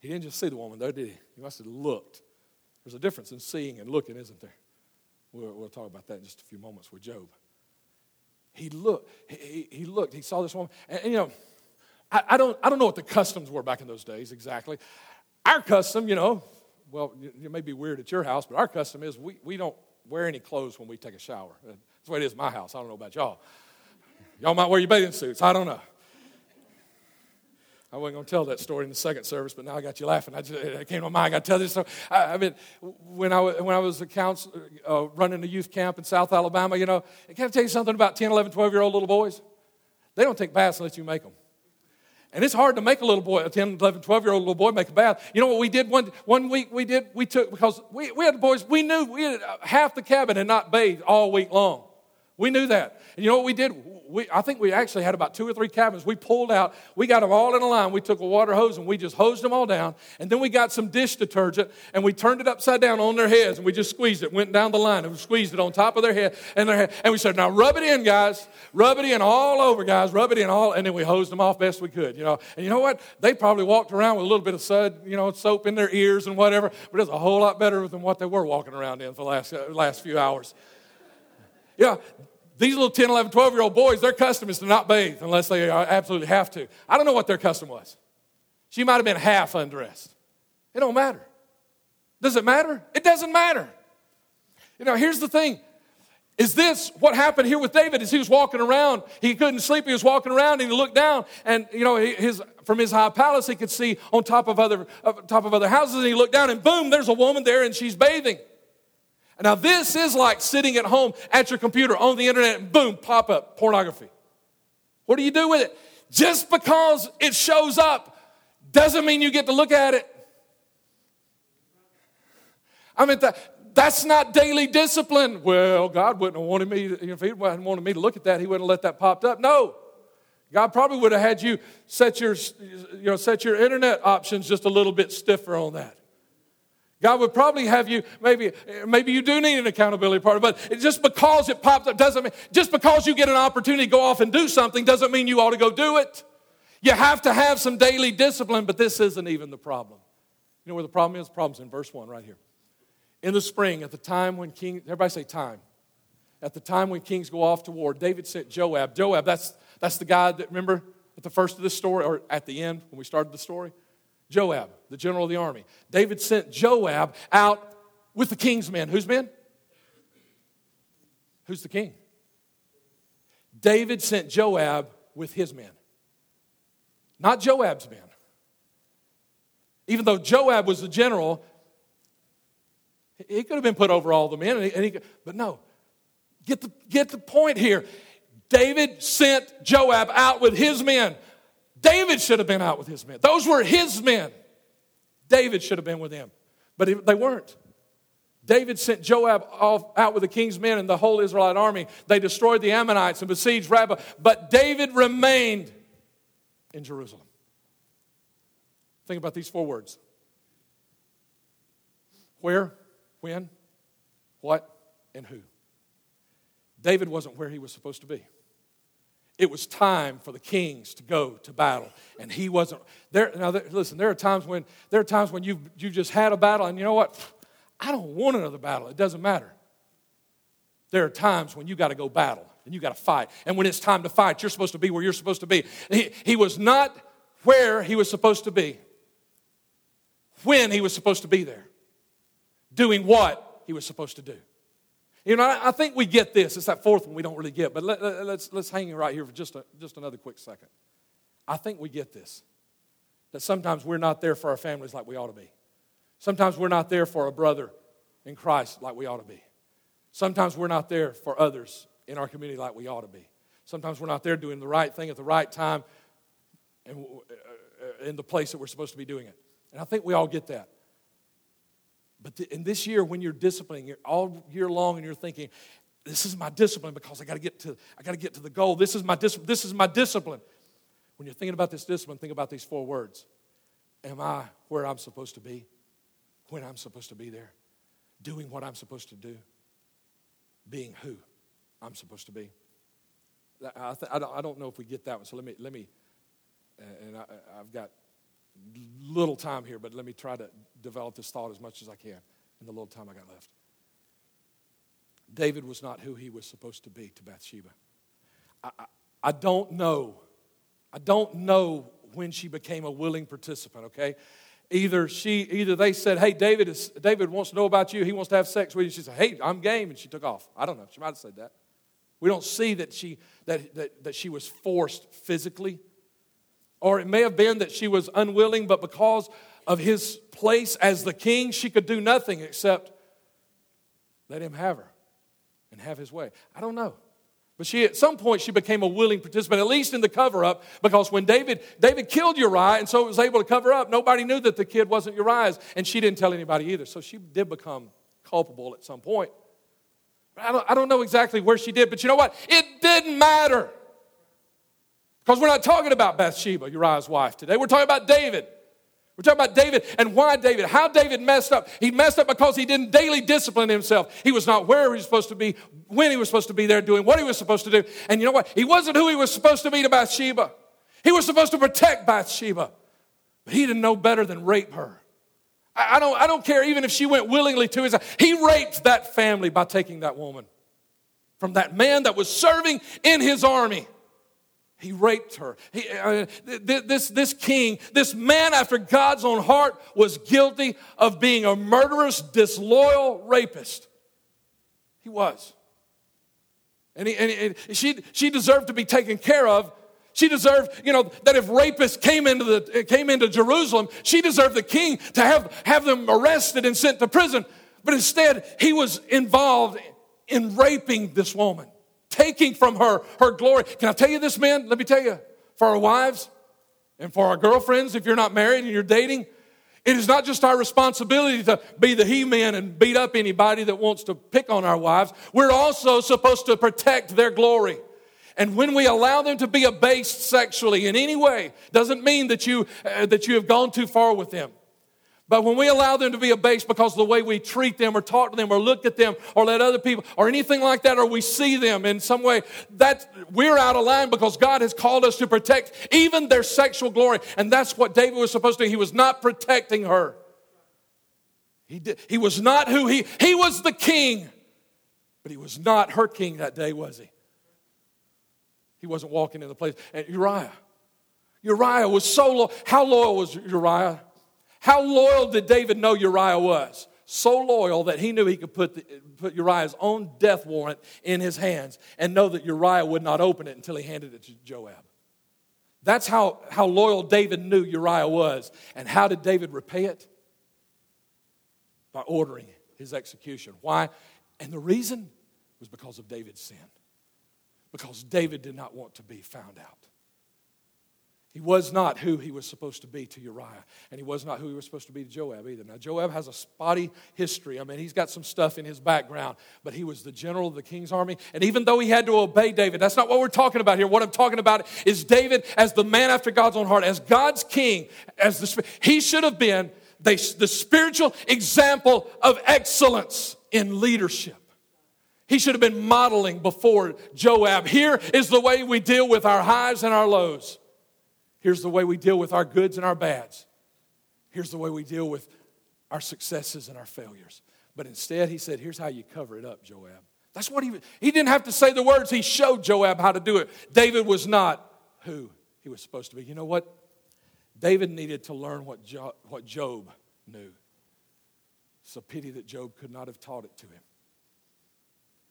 [0.00, 1.18] He didn't just see the woman, though, did he?
[1.34, 2.20] He must have looked.
[2.90, 4.54] There's a difference in seeing and looking, isn't there?
[5.32, 7.28] We'll, we'll talk about that in just a few moments with Job.
[8.52, 9.08] He looked.
[9.28, 10.12] He, he looked.
[10.12, 10.72] He saw this woman.
[10.88, 11.30] And, and you know,
[12.10, 14.76] I, I, don't, I don't know what the customs were back in those days exactly.
[15.46, 16.42] Our custom, you know,
[16.90, 19.76] well, it may be weird at your house, but our custom is we, we don't
[20.08, 21.52] wear any clothes when we take a shower.
[21.64, 22.74] That's the way it is in my house.
[22.74, 23.40] I don't know about y'all.
[24.40, 25.42] Y'all might wear your bathing suits.
[25.42, 25.80] I don't know.
[27.92, 29.98] I wasn't going to tell that story in the second service, but now I got
[29.98, 30.34] you laughing.
[30.34, 31.34] I just, it came to my mind.
[31.34, 31.86] I got to tell this story.
[32.08, 35.98] I, I mean, when I, when I was a counselor, uh, running a youth camp
[35.98, 37.02] in South Alabama, you know,
[37.34, 39.42] can I tell you something about 10, 11, 12 year old little boys?
[40.14, 41.32] They don't take baths unless you make them.
[42.32, 44.54] And it's hard to make a little boy, a 10, 11, 12 year old little
[44.54, 45.28] boy make a bath.
[45.34, 46.72] You know what we did one, one week?
[46.72, 49.56] We did, we took, because we, we had the boys, we knew we had, uh,
[49.62, 51.82] half the cabin had not bathed all week long.
[52.36, 53.00] We knew that.
[53.16, 53.72] And you know what we did?
[54.10, 56.04] We, I think we actually had about two or three cabins.
[56.04, 57.92] We pulled out, we got them all in a line.
[57.92, 59.94] We took a water hose and we just hosed them all down.
[60.18, 63.28] And then we got some dish detergent and we turned it upside down on their
[63.28, 65.96] heads and we just squeezed it, went down the line and squeezed it on top
[65.96, 66.92] of their head and their head.
[67.04, 68.48] And we said, now rub it in, guys.
[68.72, 70.12] Rub it in all over, guys.
[70.12, 70.72] Rub it in all.
[70.72, 72.38] And then we hosed them off best we could, you know.
[72.56, 73.00] And you know what?
[73.20, 75.90] They probably walked around with a little bit of sud, you know, soap in their
[75.94, 79.02] ears and whatever, but it's a whole lot better than what they were walking around
[79.02, 80.54] in for the last, uh, last few hours.
[81.76, 81.96] Yeah,
[82.60, 85.48] these little 10, 11, 12 year old boys, their custom is to not bathe unless
[85.48, 86.68] they absolutely have to.
[86.86, 87.96] I don't know what their custom was.
[88.68, 90.14] She might have been half undressed.
[90.74, 91.26] It don't matter.
[92.20, 92.82] Does it matter?
[92.94, 93.66] It doesn't matter.
[94.78, 95.58] You know, here's the thing.
[96.36, 98.02] Is this what happened here with David?
[98.02, 99.86] As he was walking around, he couldn't sleep.
[99.86, 103.08] He was walking around and he looked down, and you know, his from his high
[103.08, 104.86] palace, he could see on top of other
[105.26, 105.96] top of other houses.
[105.96, 108.38] And he looked down, and boom, there's a woman there, and she's bathing.
[109.42, 112.96] Now, this is like sitting at home at your computer on the internet and boom,
[112.96, 114.08] pop up pornography.
[115.06, 115.78] What do you do with it?
[116.10, 118.16] Just because it shows up
[118.72, 120.06] doesn't mean you get to look at it.
[122.96, 125.42] I mean, that, that's not daily discipline.
[125.42, 128.24] Well, God wouldn't have wanted me, to, if He hadn't wanted me to look at
[128.24, 129.40] that, He wouldn't have let that popped up.
[129.40, 129.74] No.
[130.52, 134.64] God probably would have had you set your, you know, set your internet options just
[134.64, 135.96] a little bit stiffer on that.
[137.02, 138.52] God would probably have you, maybe,
[138.86, 142.32] maybe you do need an accountability partner, but just because it pops up doesn't mean,
[142.52, 145.40] just because you get an opportunity to go off and do something doesn't mean you
[145.40, 146.24] ought to go do it.
[146.82, 149.98] You have to have some daily discipline, but this isn't even the problem.
[150.64, 151.28] You know where the problem is?
[151.28, 152.38] The problem's in verse 1 right here.
[153.22, 155.60] In the spring, at the time when king, everybody say time.
[156.42, 158.94] At the time when kings go off to war, David sent Joab.
[158.94, 160.82] Joab, that's, that's the guy that, remember,
[161.16, 163.72] at the first of this story, or at the end when we started the story?
[164.30, 165.64] Joab, the general of the army.
[165.90, 167.76] David sent Joab out
[168.14, 168.88] with the king's men.
[168.88, 169.28] Whose men?
[171.44, 171.92] Who's the king?
[173.60, 175.70] David sent Joab with his men,
[177.18, 177.98] not Joab's men.
[179.86, 181.44] Even though Joab was the general,
[183.28, 185.58] he could have been put over all the men, and he, and he, but no.
[186.46, 187.84] Get the, get the point here.
[188.48, 191.16] David sent Joab out with his men.
[191.80, 193.18] David should have been out with his men.
[193.20, 194.30] Those were his men.
[195.28, 196.30] David should have been with them,
[196.76, 197.56] but they weren't.
[198.44, 199.46] David sent Joab
[199.96, 201.86] out with the king's men and the whole Israelite army.
[202.06, 205.70] They destroyed the Ammonites and besieged Rabbah, but David remained
[206.74, 207.26] in Jerusalem.
[209.06, 209.98] Think about these four words
[212.40, 212.72] where,
[213.20, 213.50] when,
[214.40, 214.68] what,
[215.14, 215.40] and who.
[216.80, 218.24] David wasn't where he was supposed to be.
[219.40, 223.32] It was time for the kings to go to battle, and he wasn't there.
[223.34, 226.34] Now, there, listen, there are times when there are times when you've you've just had
[226.34, 227.18] a battle, and you know what?
[227.80, 228.88] I don't want another battle.
[228.88, 229.50] It doesn't matter.
[230.90, 233.56] There are times when you got to go battle and you got to fight, and
[233.56, 235.64] when it's time to fight, you're supposed to be where you're supposed to be.
[235.90, 236.94] He, he was not
[237.44, 238.78] where he was supposed to be
[240.44, 241.66] when he was supposed to be there,
[242.74, 244.36] doing what he was supposed to do.
[245.24, 246.56] You know, I, think we get this.
[246.56, 249.12] It's that fourth one we don't really get, but let, us let's, let's hang right
[249.12, 250.68] here for just, a, just another quick second.
[251.46, 252.42] I think we get this
[253.32, 255.50] that sometimes we're not there for our families like we ought to be.
[256.18, 257.70] Sometimes we're not there for a brother
[258.24, 259.42] in Christ like we ought to be.
[260.12, 263.28] Sometimes we're not there for others in our community like we ought to be.
[263.64, 265.84] Sometimes we're not there doing the right thing at the right time
[266.84, 269.36] and uh, in the place that we're supposed to be doing it.
[269.72, 270.68] And I think we all get that.
[272.22, 275.48] But in this year, when you're disciplining, you're all year long, and you're thinking,
[276.04, 278.40] "This is my discipline because I got to get to I got to get to
[278.40, 278.76] the goal.
[278.76, 280.40] This is my dis- This is my discipline."
[281.16, 283.26] When you're thinking about this discipline, think about these four words:
[284.04, 285.66] Am I where I'm supposed to be?
[286.48, 287.52] When I'm supposed to be there?
[288.22, 289.36] Doing what I'm supposed to do?
[290.68, 291.16] Being who
[291.80, 292.50] I'm supposed to be?
[293.76, 295.24] I, th- I, don't, I don't know if we get that one.
[295.26, 295.86] So let me let me,
[296.80, 297.24] uh, and I,
[297.58, 297.90] I've got
[299.02, 300.48] little time here, but let me try to
[300.82, 302.20] develop this thought as much as I can
[302.60, 303.48] in the little time I got left.
[305.32, 307.70] David was not who he was supposed to be to Bathsheba.
[308.64, 308.84] I, I,
[309.22, 310.20] I don't know.
[310.92, 314.16] I don't know when she became a willing participant, okay?
[314.70, 318.04] Either she, either they said, hey, David, is, David wants to know about you.
[318.04, 318.90] He wants to have sex with you.
[318.90, 319.90] She said, hey, I'm game.
[319.90, 320.48] And she took off.
[320.56, 320.86] I don't know.
[320.90, 321.52] She might have said that.
[322.20, 325.80] We don't see that she, that, that, that she was forced physically
[326.80, 329.28] or it may have been that she was unwilling, but because
[329.66, 332.90] of his place as the king, she could do nothing except
[334.28, 334.90] let him have her
[335.70, 336.30] and have his way.
[336.54, 336.94] I don't know.
[337.58, 340.46] But she, at some point, she became a willing participant, at least in the cover
[340.46, 344.24] up, because when David, David killed Uriah, and so was able to cover up, nobody
[344.24, 346.86] knew that the kid wasn't Uriah's, and she didn't tell anybody either.
[346.86, 347.90] So she did become
[348.24, 349.30] culpable at some point.
[350.38, 352.34] I don't, I don't know exactly where she did, but you know what?
[352.48, 353.68] It didn't matter.
[355.24, 357.56] Because we're not talking about Bathsheba, Uriah's wife, today.
[357.56, 358.46] We're talking about David.
[359.16, 361.68] We're talking about David and why David, how David messed up.
[361.78, 364.18] He messed up because he didn't daily discipline himself.
[364.24, 365.56] He was not where he was supposed to be,
[365.88, 367.84] when he was supposed to be there, doing what he was supposed to do.
[368.08, 368.48] And you know what?
[368.54, 370.52] He wasn't who he was supposed to be to Bathsheba.
[371.04, 372.70] He was supposed to protect Bathsheba,
[373.44, 375.02] but he didn't know better than rape her.
[375.76, 377.94] I, I don't, I don't care even if she went willingly to his.
[378.18, 380.46] He raped that family by taking that woman
[381.38, 383.86] from that man that was serving in his army.
[384.80, 385.56] He raped her.
[385.72, 391.44] He, uh, this, this king, this man after God's own heart, was guilty of being
[391.44, 393.88] a murderous, disloyal rapist.
[395.02, 395.52] He was.
[396.96, 399.70] And, he, and, and she, she deserved to be taken care of.
[400.12, 404.54] She deserved, you know, that if rapists came into, the, came into Jerusalem, she deserved
[404.54, 407.44] the king to have, have them arrested and sent to prison.
[407.84, 409.78] But instead, he was involved
[410.26, 411.66] in raping this woman
[412.10, 413.64] taking from her her glory.
[413.64, 414.68] Can I tell you this, man?
[414.68, 415.18] Let me tell you,
[415.56, 416.28] for our wives
[416.98, 419.26] and for our girlfriends, if you're not married and you're dating,
[419.84, 423.64] it is not just our responsibility to be the he man and beat up anybody
[423.64, 425.12] that wants to pick on our wives.
[425.32, 427.78] We're also supposed to protect their glory.
[428.36, 432.46] And when we allow them to be abased sexually in any way, doesn't mean that
[432.46, 434.50] you, uh, that you have gone too far with them.
[435.30, 437.96] But when we allow them to be abased because of the way we treat them
[437.96, 440.82] or talk to them or look at them or let other people or anything like
[440.82, 442.42] that, or we see them in some way,
[442.78, 446.90] that we're out of line because God has called us to protect even their sexual
[446.90, 447.20] glory.
[447.36, 448.70] And that's what David was supposed to do.
[448.70, 450.16] He was not protecting her.
[451.68, 454.28] He, did, he was not who he, he was the king,
[455.22, 457.08] but he was not her king that day, was he?
[458.80, 459.74] He wasn't walking in the place.
[459.94, 460.50] And Uriah,
[461.42, 462.52] Uriah was so loyal.
[462.66, 464.00] How loyal was Uriah?
[464.60, 466.86] How loyal did David know Uriah was?
[467.06, 468.84] So loyal that he knew he could put, the,
[469.16, 473.48] put Uriah's own death warrant in his hands and know that Uriah would not open
[473.48, 474.84] it until he handed it to Joab.
[475.82, 478.52] That's how, how loyal David knew Uriah was.
[478.76, 480.06] And how did David repay it?
[481.92, 482.46] By ordering
[482.76, 483.54] his execution.
[483.62, 483.88] Why?
[484.38, 485.10] And the reason
[485.58, 486.58] was because of David's sin.
[487.72, 489.79] Because David did not want to be found out.
[491.32, 494.40] He was not who he was supposed to be to Uriah, and he was not
[494.40, 495.62] who he was supposed to be to Joab either.
[495.62, 497.60] Now, Joab has a spotty history.
[497.60, 500.56] I mean, he's got some stuff in his background, but he was the general of
[500.56, 501.18] the king's army.
[501.32, 503.86] And even though he had to obey David, that's not what we're talking about here.
[503.86, 507.44] What I'm talking about is David as the man after God's own heart, as God's
[507.44, 507.86] king,
[508.18, 509.70] as the he should have been
[510.00, 514.36] the, the spiritual example of excellence in leadership.
[515.28, 517.68] He should have been modeling before Joab.
[517.68, 520.58] Here is the way we deal with our highs and our lows.
[521.40, 523.46] Here's the way we deal with our goods and our bads.
[524.30, 525.28] Here's the way we deal with
[525.90, 527.42] our successes and our failures.
[527.74, 530.02] But instead, he said, Here's how you cover it up, Joab.
[530.32, 532.10] That's what he he didn't have to say the words.
[532.10, 533.48] He showed Joab how to do it.
[533.72, 534.64] David was not
[535.00, 535.30] who
[535.62, 536.22] he was supposed to be.
[536.22, 536.72] You know what?
[537.58, 539.90] David needed to learn what, jo- what Job
[540.26, 540.52] knew.
[541.82, 543.80] It's a pity that Job could not have taught it to him.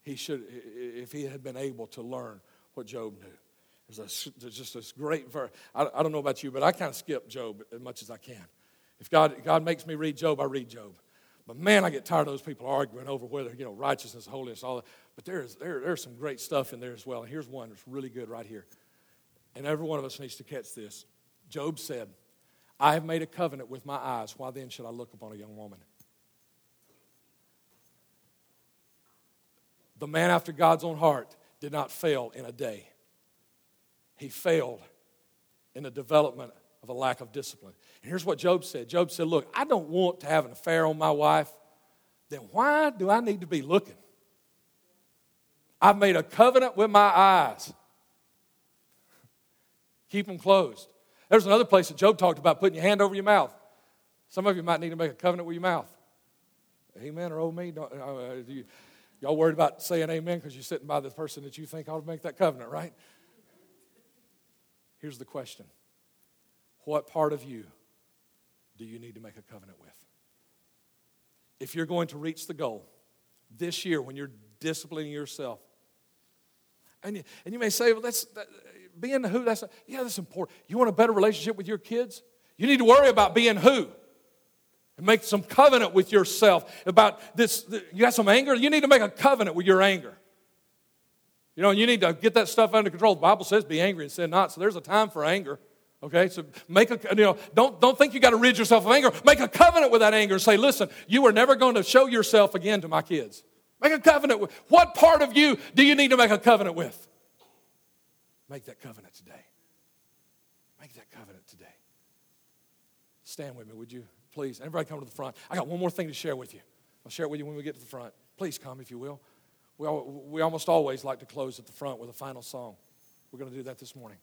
[0.02, 2.42] He should, if he had been able to learn
[2.74, 3.38] what Job knew.
[3.90, 5.50] There's, a, there's just this great verse.
[5.74, 8.12] I, I don't know about you, but I kind of skip Job as much as
[8.12, 8.44] I can.
[9.00, 10.94] If God, God makes me read Job, I read Job.
[11.48, 14.64] But man, I get tired of those people arguing over whether, you know, righteousness, holiness,
[14.64, 14.86] all that.
[15.16, 17.24] But there's, there, there's some great stuff in there as well.
[17.24, 18.68] And here's one that's really good right here.
[19.56, 21.06] And every one of us needs to catch this.
[21.50, 22.10] Job said,
[22.80, 24.36] I have made a covenant with my eyes.
[24.38, 25.80] Why then should I look upon a young woman?
[29.98, 32.89] The man after God's own heart did not fail in a day
[34.20, 34.82] he failed
[35.76, 36.52] in the development
[36.84, 37.74] of a lack of discipline.
[38.02, 40.86] And here's what Job said Job said, Look, I don't want to have an affair
[40.86, 41.50] on my wife.
[42.30, 43.96] Then why do I need to be looking?
[45.82, 47.74] I've made a covenant with my eyes.
[50.10, 50.88] Keep them closed.
[51.30, 53.54] There's another place that Job talked about putting your hand over your mouth.
[54.30, 55.90] Some of you might need to make a covenant with your mouth.
[57.02, 57.72] Amen or oh me?
[57.78, 58.66] Uh, you,
[59.22, 62.02] y'all worried about saying amen because you're sitting by the person that you think ought
[62.02, 62.94] to make that covenant, right?
[65.00, 65.66] Here's the question
[66.86, 67.66] What part of you
[68.78, 69.90] do you need to make a covenant with?
[71.60, 72.86] If you're going to reach the goal
[73.58, 75.60] this year when you're disciplining yourself,
[77.04, 78.48] and you, and you may say, well, that's that,
[79.00, 80.58] being who, that's, yeah, that's important.
[80.68, 82.22] You want a better relationship with your kids?
[82.58, 83.88] You need to worry about being who.
[84.98, 87.66] And make some covenant with yourself about this.
[87.94, 88.54] You got some anger?
[88.54, 90.18] You need to make a covenant with your anger.
[91.60, 93.16] You know, you need to get that stuff under control.
[93.16, 94.54] The Bible says be angry and sin not.
[94.54, 95.60] So there's a time for anger.
[96.02, 98.92] Okay, so make a, you know, don't, don't think you got to rid yourself of
[98.94, 99.12] anger.
[99.26, 102.08] Make a covenant with that anger and say, listen, you are never going to show
[102.08, 103.44] yourself again to my kids.
[103.82, 106.78] Make a covenant with, what part of you do you need to make a covenant
[106.78, 107.10] with?
[108.48, 109.44] Make that covenant today.
[110.80, 111.66] Make that covenant today.
[113.26, 114.06] Stand with me, would you?
[114.32, 114.62] Please.
[114.62, 115.36] Everybody come to the front.
[115.50, 116.62] I got one more thing to share with you.
[117.06, 118.14] I'll share it with you when we get to the front.
[118.38, 119.20] Please come if you will.
[119.80, 122.76] We, all, we almost always like to close at the front with a final song.
[123.32, 124.18] We're going to do that this morning.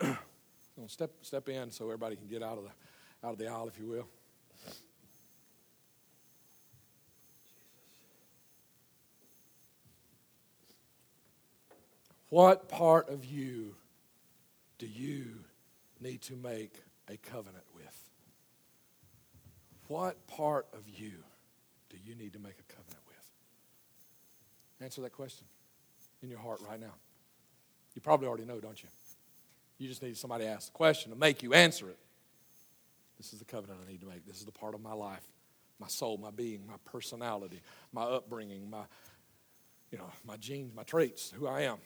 [0.86, 2.70] step, step in so everybody can get out of the,
[3.26, 4.06] out of the aisle, if you will.
[12.28, 13.74] What part of you
[14.80, 15.26] do you
[16.00, 16.72] need to make
[17.06, 18.10] a covenant with?
[19.88, 21.12] What part of you
[21.90, 23.30] do you need to make a covenant with?
[24.80, 25.46] Answer that question
[26.22, 26.94] in your heart right now.
[27.94, 28.88] You probably already know, don't you?
[29.76, 31.98] You just need somebody to ask the question to make you answer it.
[33.18, 34.26] This is the covenant I need to make.
[34.26, 35.26] This is the part of my life,
[35.78, 37.60] my soul, my being, my personality,
[37.92, 38.84] my upbringing, my,
[39.90, 41.76] you know, my genes, my traits, who I am.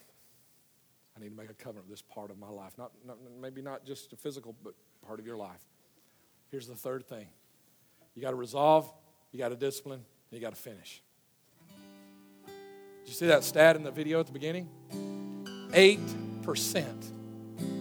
[1.17, 2.73] I need to make a covenant with this part of my life.
[2.77, 4.75] Not, not, maybe not just a physical, but
[5.07, 5.61] part of your life.
[6.51, 7.27] Here's the third thing
[8.15, 8.91] you got to resolve,
[9.33, 11.03] you got to discipline, you got to finish.
[12.47, 14.69] Did you see that stat in the video at the beginning?
[15.71, 17.11] 8%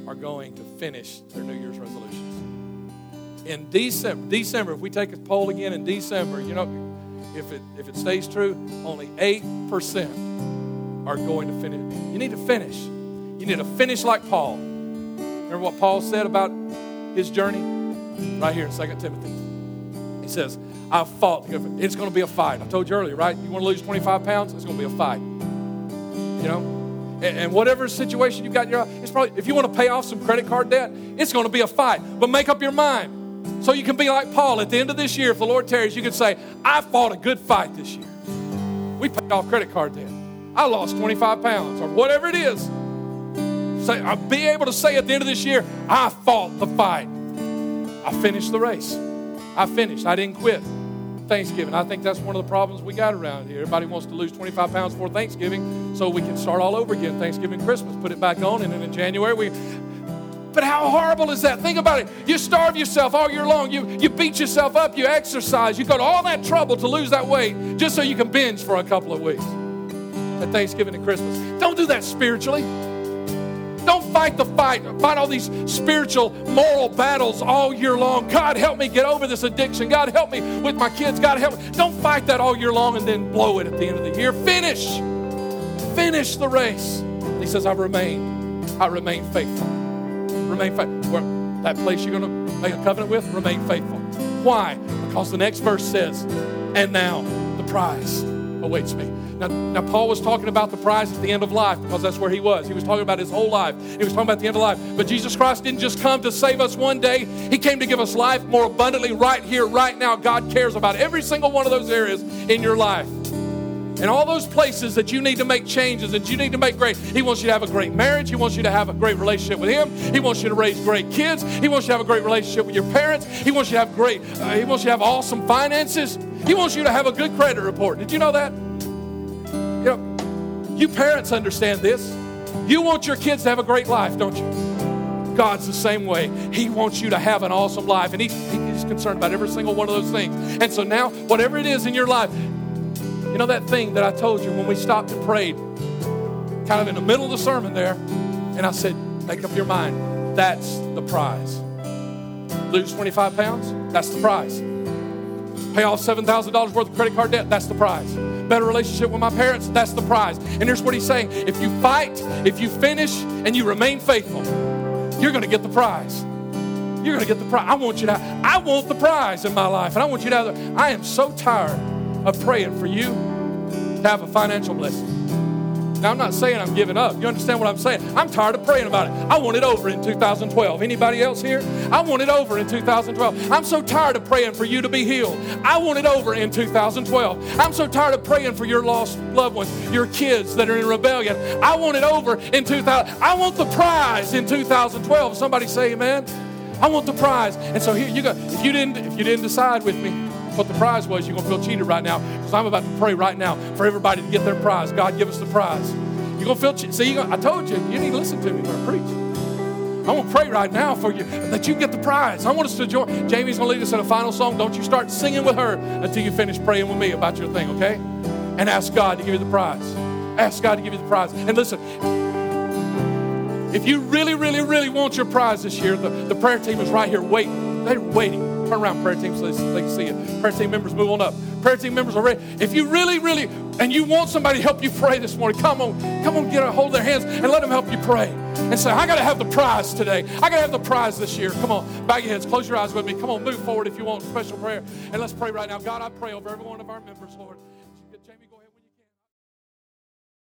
[0.08, 3.44] are going to finish their New Year's resolutions.
[3.46, 6.94] In December, December, if we take a poll again in December, you know,
[7.36, 8.54] if it, if it stays true,
[8.86, 11.94] only 8% are going to finish.
[12.12, 12.78] You need to finish.
[13.44, 14.56] You need to finish like Paul.
[14.56, 16.50] Remember what Paul said about
[17.14, 17.62] his journey?
[18.40, 20.22] Right here in 2 Timothy.
[20.22, 20.58] He says,
[20.90, 21.50] I've fought.
[21.50, 22.62] It's going to be a fight.
[22.62, 23.36] I told you earlier, right?
[23.36, 24.54] You want to lose 25 pounds?
[24.54, 25.20] It's going to be a fight.
[25.20, 27.20] You know?
[27.22, 29.78] And, and whatever situation you've got in your life, it's probably, if you want to
[29.78, 32.00] pay off some credit card debt, it's going to be a fight.
[32.22, 33.66] But make up your mind.
[33.66, 35.68] So you can be like Paul at the end of this year, if the Lord
[35.68, 38.08] tarries, you can say, I fought a good fight this year.
[39.00, 40.08] We paid off credit card debt.
[40.56, 42.70] I lost 25 pounds or whatever it is.
[43.84, 46.68] Say, I'll be able to say at the end of this year, I fought the
[46.68, 47.08] fight.
[48.06, 48.96] I finished the race.
[49.58, 50.06] I finished.
[50.06, 50.62] I didn't quit.
[51.28, 51.74] Thanksgiving.
[51.74, 53.62] I think that's one of the problems we got around here.
[53.62, 57.20] Everybody wants to lose 25 pounds before Thanksgiving so we can start all over again.
[57.20, 59.50] Thanksgiving, Christmas, put it back on, and then in January we.
[60.54, 61.60] But how horrible is that?
[61.60, 62.08] Think about it.
[62.28, 63.72] You starve yourself all year long.
[63.72, 64.98] You, you beat yourself up.
[64.98, 65.80] You exercise.
[65.80, 68.64] You go to all that trouble to lose that weight just so you can binge
[68.64, 71.38] for a couple of weeks at Thanksgiving and Christmas.
[71.60, 72.64] Don't do that spiritually.
[73.86, 78.28] Don't fight the fight, fight all these spiritual, moral battles all year long.
[78.30, 79.90] God, help me get over this addiction.
[79.90, 81.20] God, help me with my kids.
[81.20, 81.70] God, help me.
[81.72, 84.20] Don't fight that all year long and then blow it at the end of the
[84.20, 84.34] year.
[84.34, 84.86] Finish.
[85.96, 87.04] Finish the race.
[87.40, 88.64] He says, I remain.
[88.82, 89.68] I remain faithful.
[90.48, 91.62] Remain faithful.
[91.64, 94.00] That place you're going to make a covenant with, remain faithful.
[94.44, 94.76] Why?
[95.08, 96.24] Because the next verse says,
[96.76, 97.22] and now
[97.58, 98.24] the prize
[98.64, 99.06] awaits me.
[99.38, 102.18] Now, now, Paul was talking about the prize at the end of life because that's
[102.18, 102.68] where he was.
[102.68, 103.76] He was talking about his whole life.
[103.80, 104.80] He was talking about the end of life.
[104.96, 108.00] But Jesus Christ didn't just come to save us one day, He came to give
[108.00, 110.16] us life more abundantly right here, right now.
[110.16, 113.08] God cares about every single one of those areas in your life.
[114.02, 116.78] And all those places that you need to make changes, that you need to make
[116.78, 116.98] great.
[116.98, 118.28] He wants you to have a great marriage.
[118.28, 119.92] He wants you to have a great relationship with Him.
[120.14, 121.44] He wants you to raise great kids.
[121.44, 123.26] He wants you to have a great relationship with your parents.
[123.26, 126.18] He wants you to have great, uh, He wants you to have awesome finances.
[126.46, 128.00] He wants you to have a good credit report.
[128.00, 128.52] Did you know that?
[128.52, 132.14] You know, you parents understand this.
[132.68, 135.36] You want your kids to have a great life, don't you?
[135.36, 136.30] God's the same way.
[136.52, 139.74] He wants you to have an awesome life, and he, He's concerned about every single
[139.74, 140.36] one of those things.
[140.62, 144.12] And so now, whatever it is in your life, you know that thing that I
[144.12, 147.74] told you when we stopped and prayed, kind of in the middle of the sermon
[147.74, 150.38] there, and I said, Make up your mind.
[150.38, 151.60] That's the prize.
[152.72, 153.94] Lose 25 pounds?
[153.94, 154.73] That's the prize.
[155.74, 157.50] Pay off $7,000 worth of credit card debt?
[157.50, 158.14] That's the prize
[158.44, 160.38] better relationship with my parents, that's the prize.
[160.38, 162.12] And here's what he's saying if you fight,
[162.46, 164.44] if you finish, and you remain faithful,
[165.20, 166.22] you're going to get the prize.
[167.04, 167.66] You're going to get the prize.
[167.68, 169.96] I want you to, I want the prize in my life.
[169.96, 171.80] And I want you to I am so tired
[172.26, 175.10] of praying for you to have a financial blessing.
[176.04, 177.16] Now, I'm not saying I'm giving up.
[177.22, 178.18] You understand what I'm saying?
[178.18, 179.12] I'm tired of praying about it.
[179.32, 180.82] I want it over in 2012.
[180.82, 181.62] Anybody else here?
[181.94, 183.50] I want it over in 2012.
[183.50, 185.40] I'm so tired of praying for you to be healed.
[185.64, 187.58] I want it over in 2012.
[187.58, 190.86] I'm so tired of praying for your lost loved ones, your kids that are in
[190.86, 191.38] rebellion.
[191.64, 193.24] I want it over in 2000.
[193.24, 195.38] I want the prize in 2012.
[195.38, 196.26] Somebody say amen.
[196.82, 197.56] I want the prize.
[197.56, 198.32] And so here you go.
[198.32, 201.50] If you didn't, if you didn't decide with me, what the prize was, you're going
[201.50, 204.28] to feel cheated right now because I'm about to pray right now for everybody to
[204.30, 204.92] get their prize.
[204.92, 205.92] God, give us the prize.
[205.92, 206.96] You're going to feel cheated.
[206.96, 209.24] See, gonna, I told you, you need to listen to me when I preach.
[210.04, 212.46] I'm going to pray right now for you that you get the prize.
[212.46, 213.08] I want us to join.
[213.30, 214.58] Jamie's going to lead us in a final song.
[214.58, 217.70] Don't you start singing with her until you finish praying with me about your thing,
[217.78, 217.96] okay?
[218.58, 219.82] And ask God to give you the prize.
[220.38, 221.32] Ask God to give you the prize.
[221.32, 221.80] And listen,
[223.74, 226.90] if you really, really, really want your prize this year, the, the prayer team is
[226.90, 227.86] right here waiting.
[227.86, 228.53] They're waiting.
[228.74, 230.42] Around, prayer team, so they, can see it.
[230.42, 231.34] Prayer team members, move on up.
[231.62, 232.42] Prayer team members are ready.
[232.60, 233.44] If you really, really,
[233.80, 236.64] and you want somebody to help you pray this morning, come on, come on, get
[236.64, 238.30] a hold of their hands and let them help you pray.
[238.56, 240.26] And say, I got to have the prize today.
[240.38, 241.52] I got to have the prize this year.
[241.52, 243.14] Come on, bow your heads, close your eyes with me.
[243.14, 244.84] Come on, move forward if you want special prayer.
[245.12, 245.78] And let's pray right now.
[245.80, 247.58] God, I pray over every one of our members, Lord.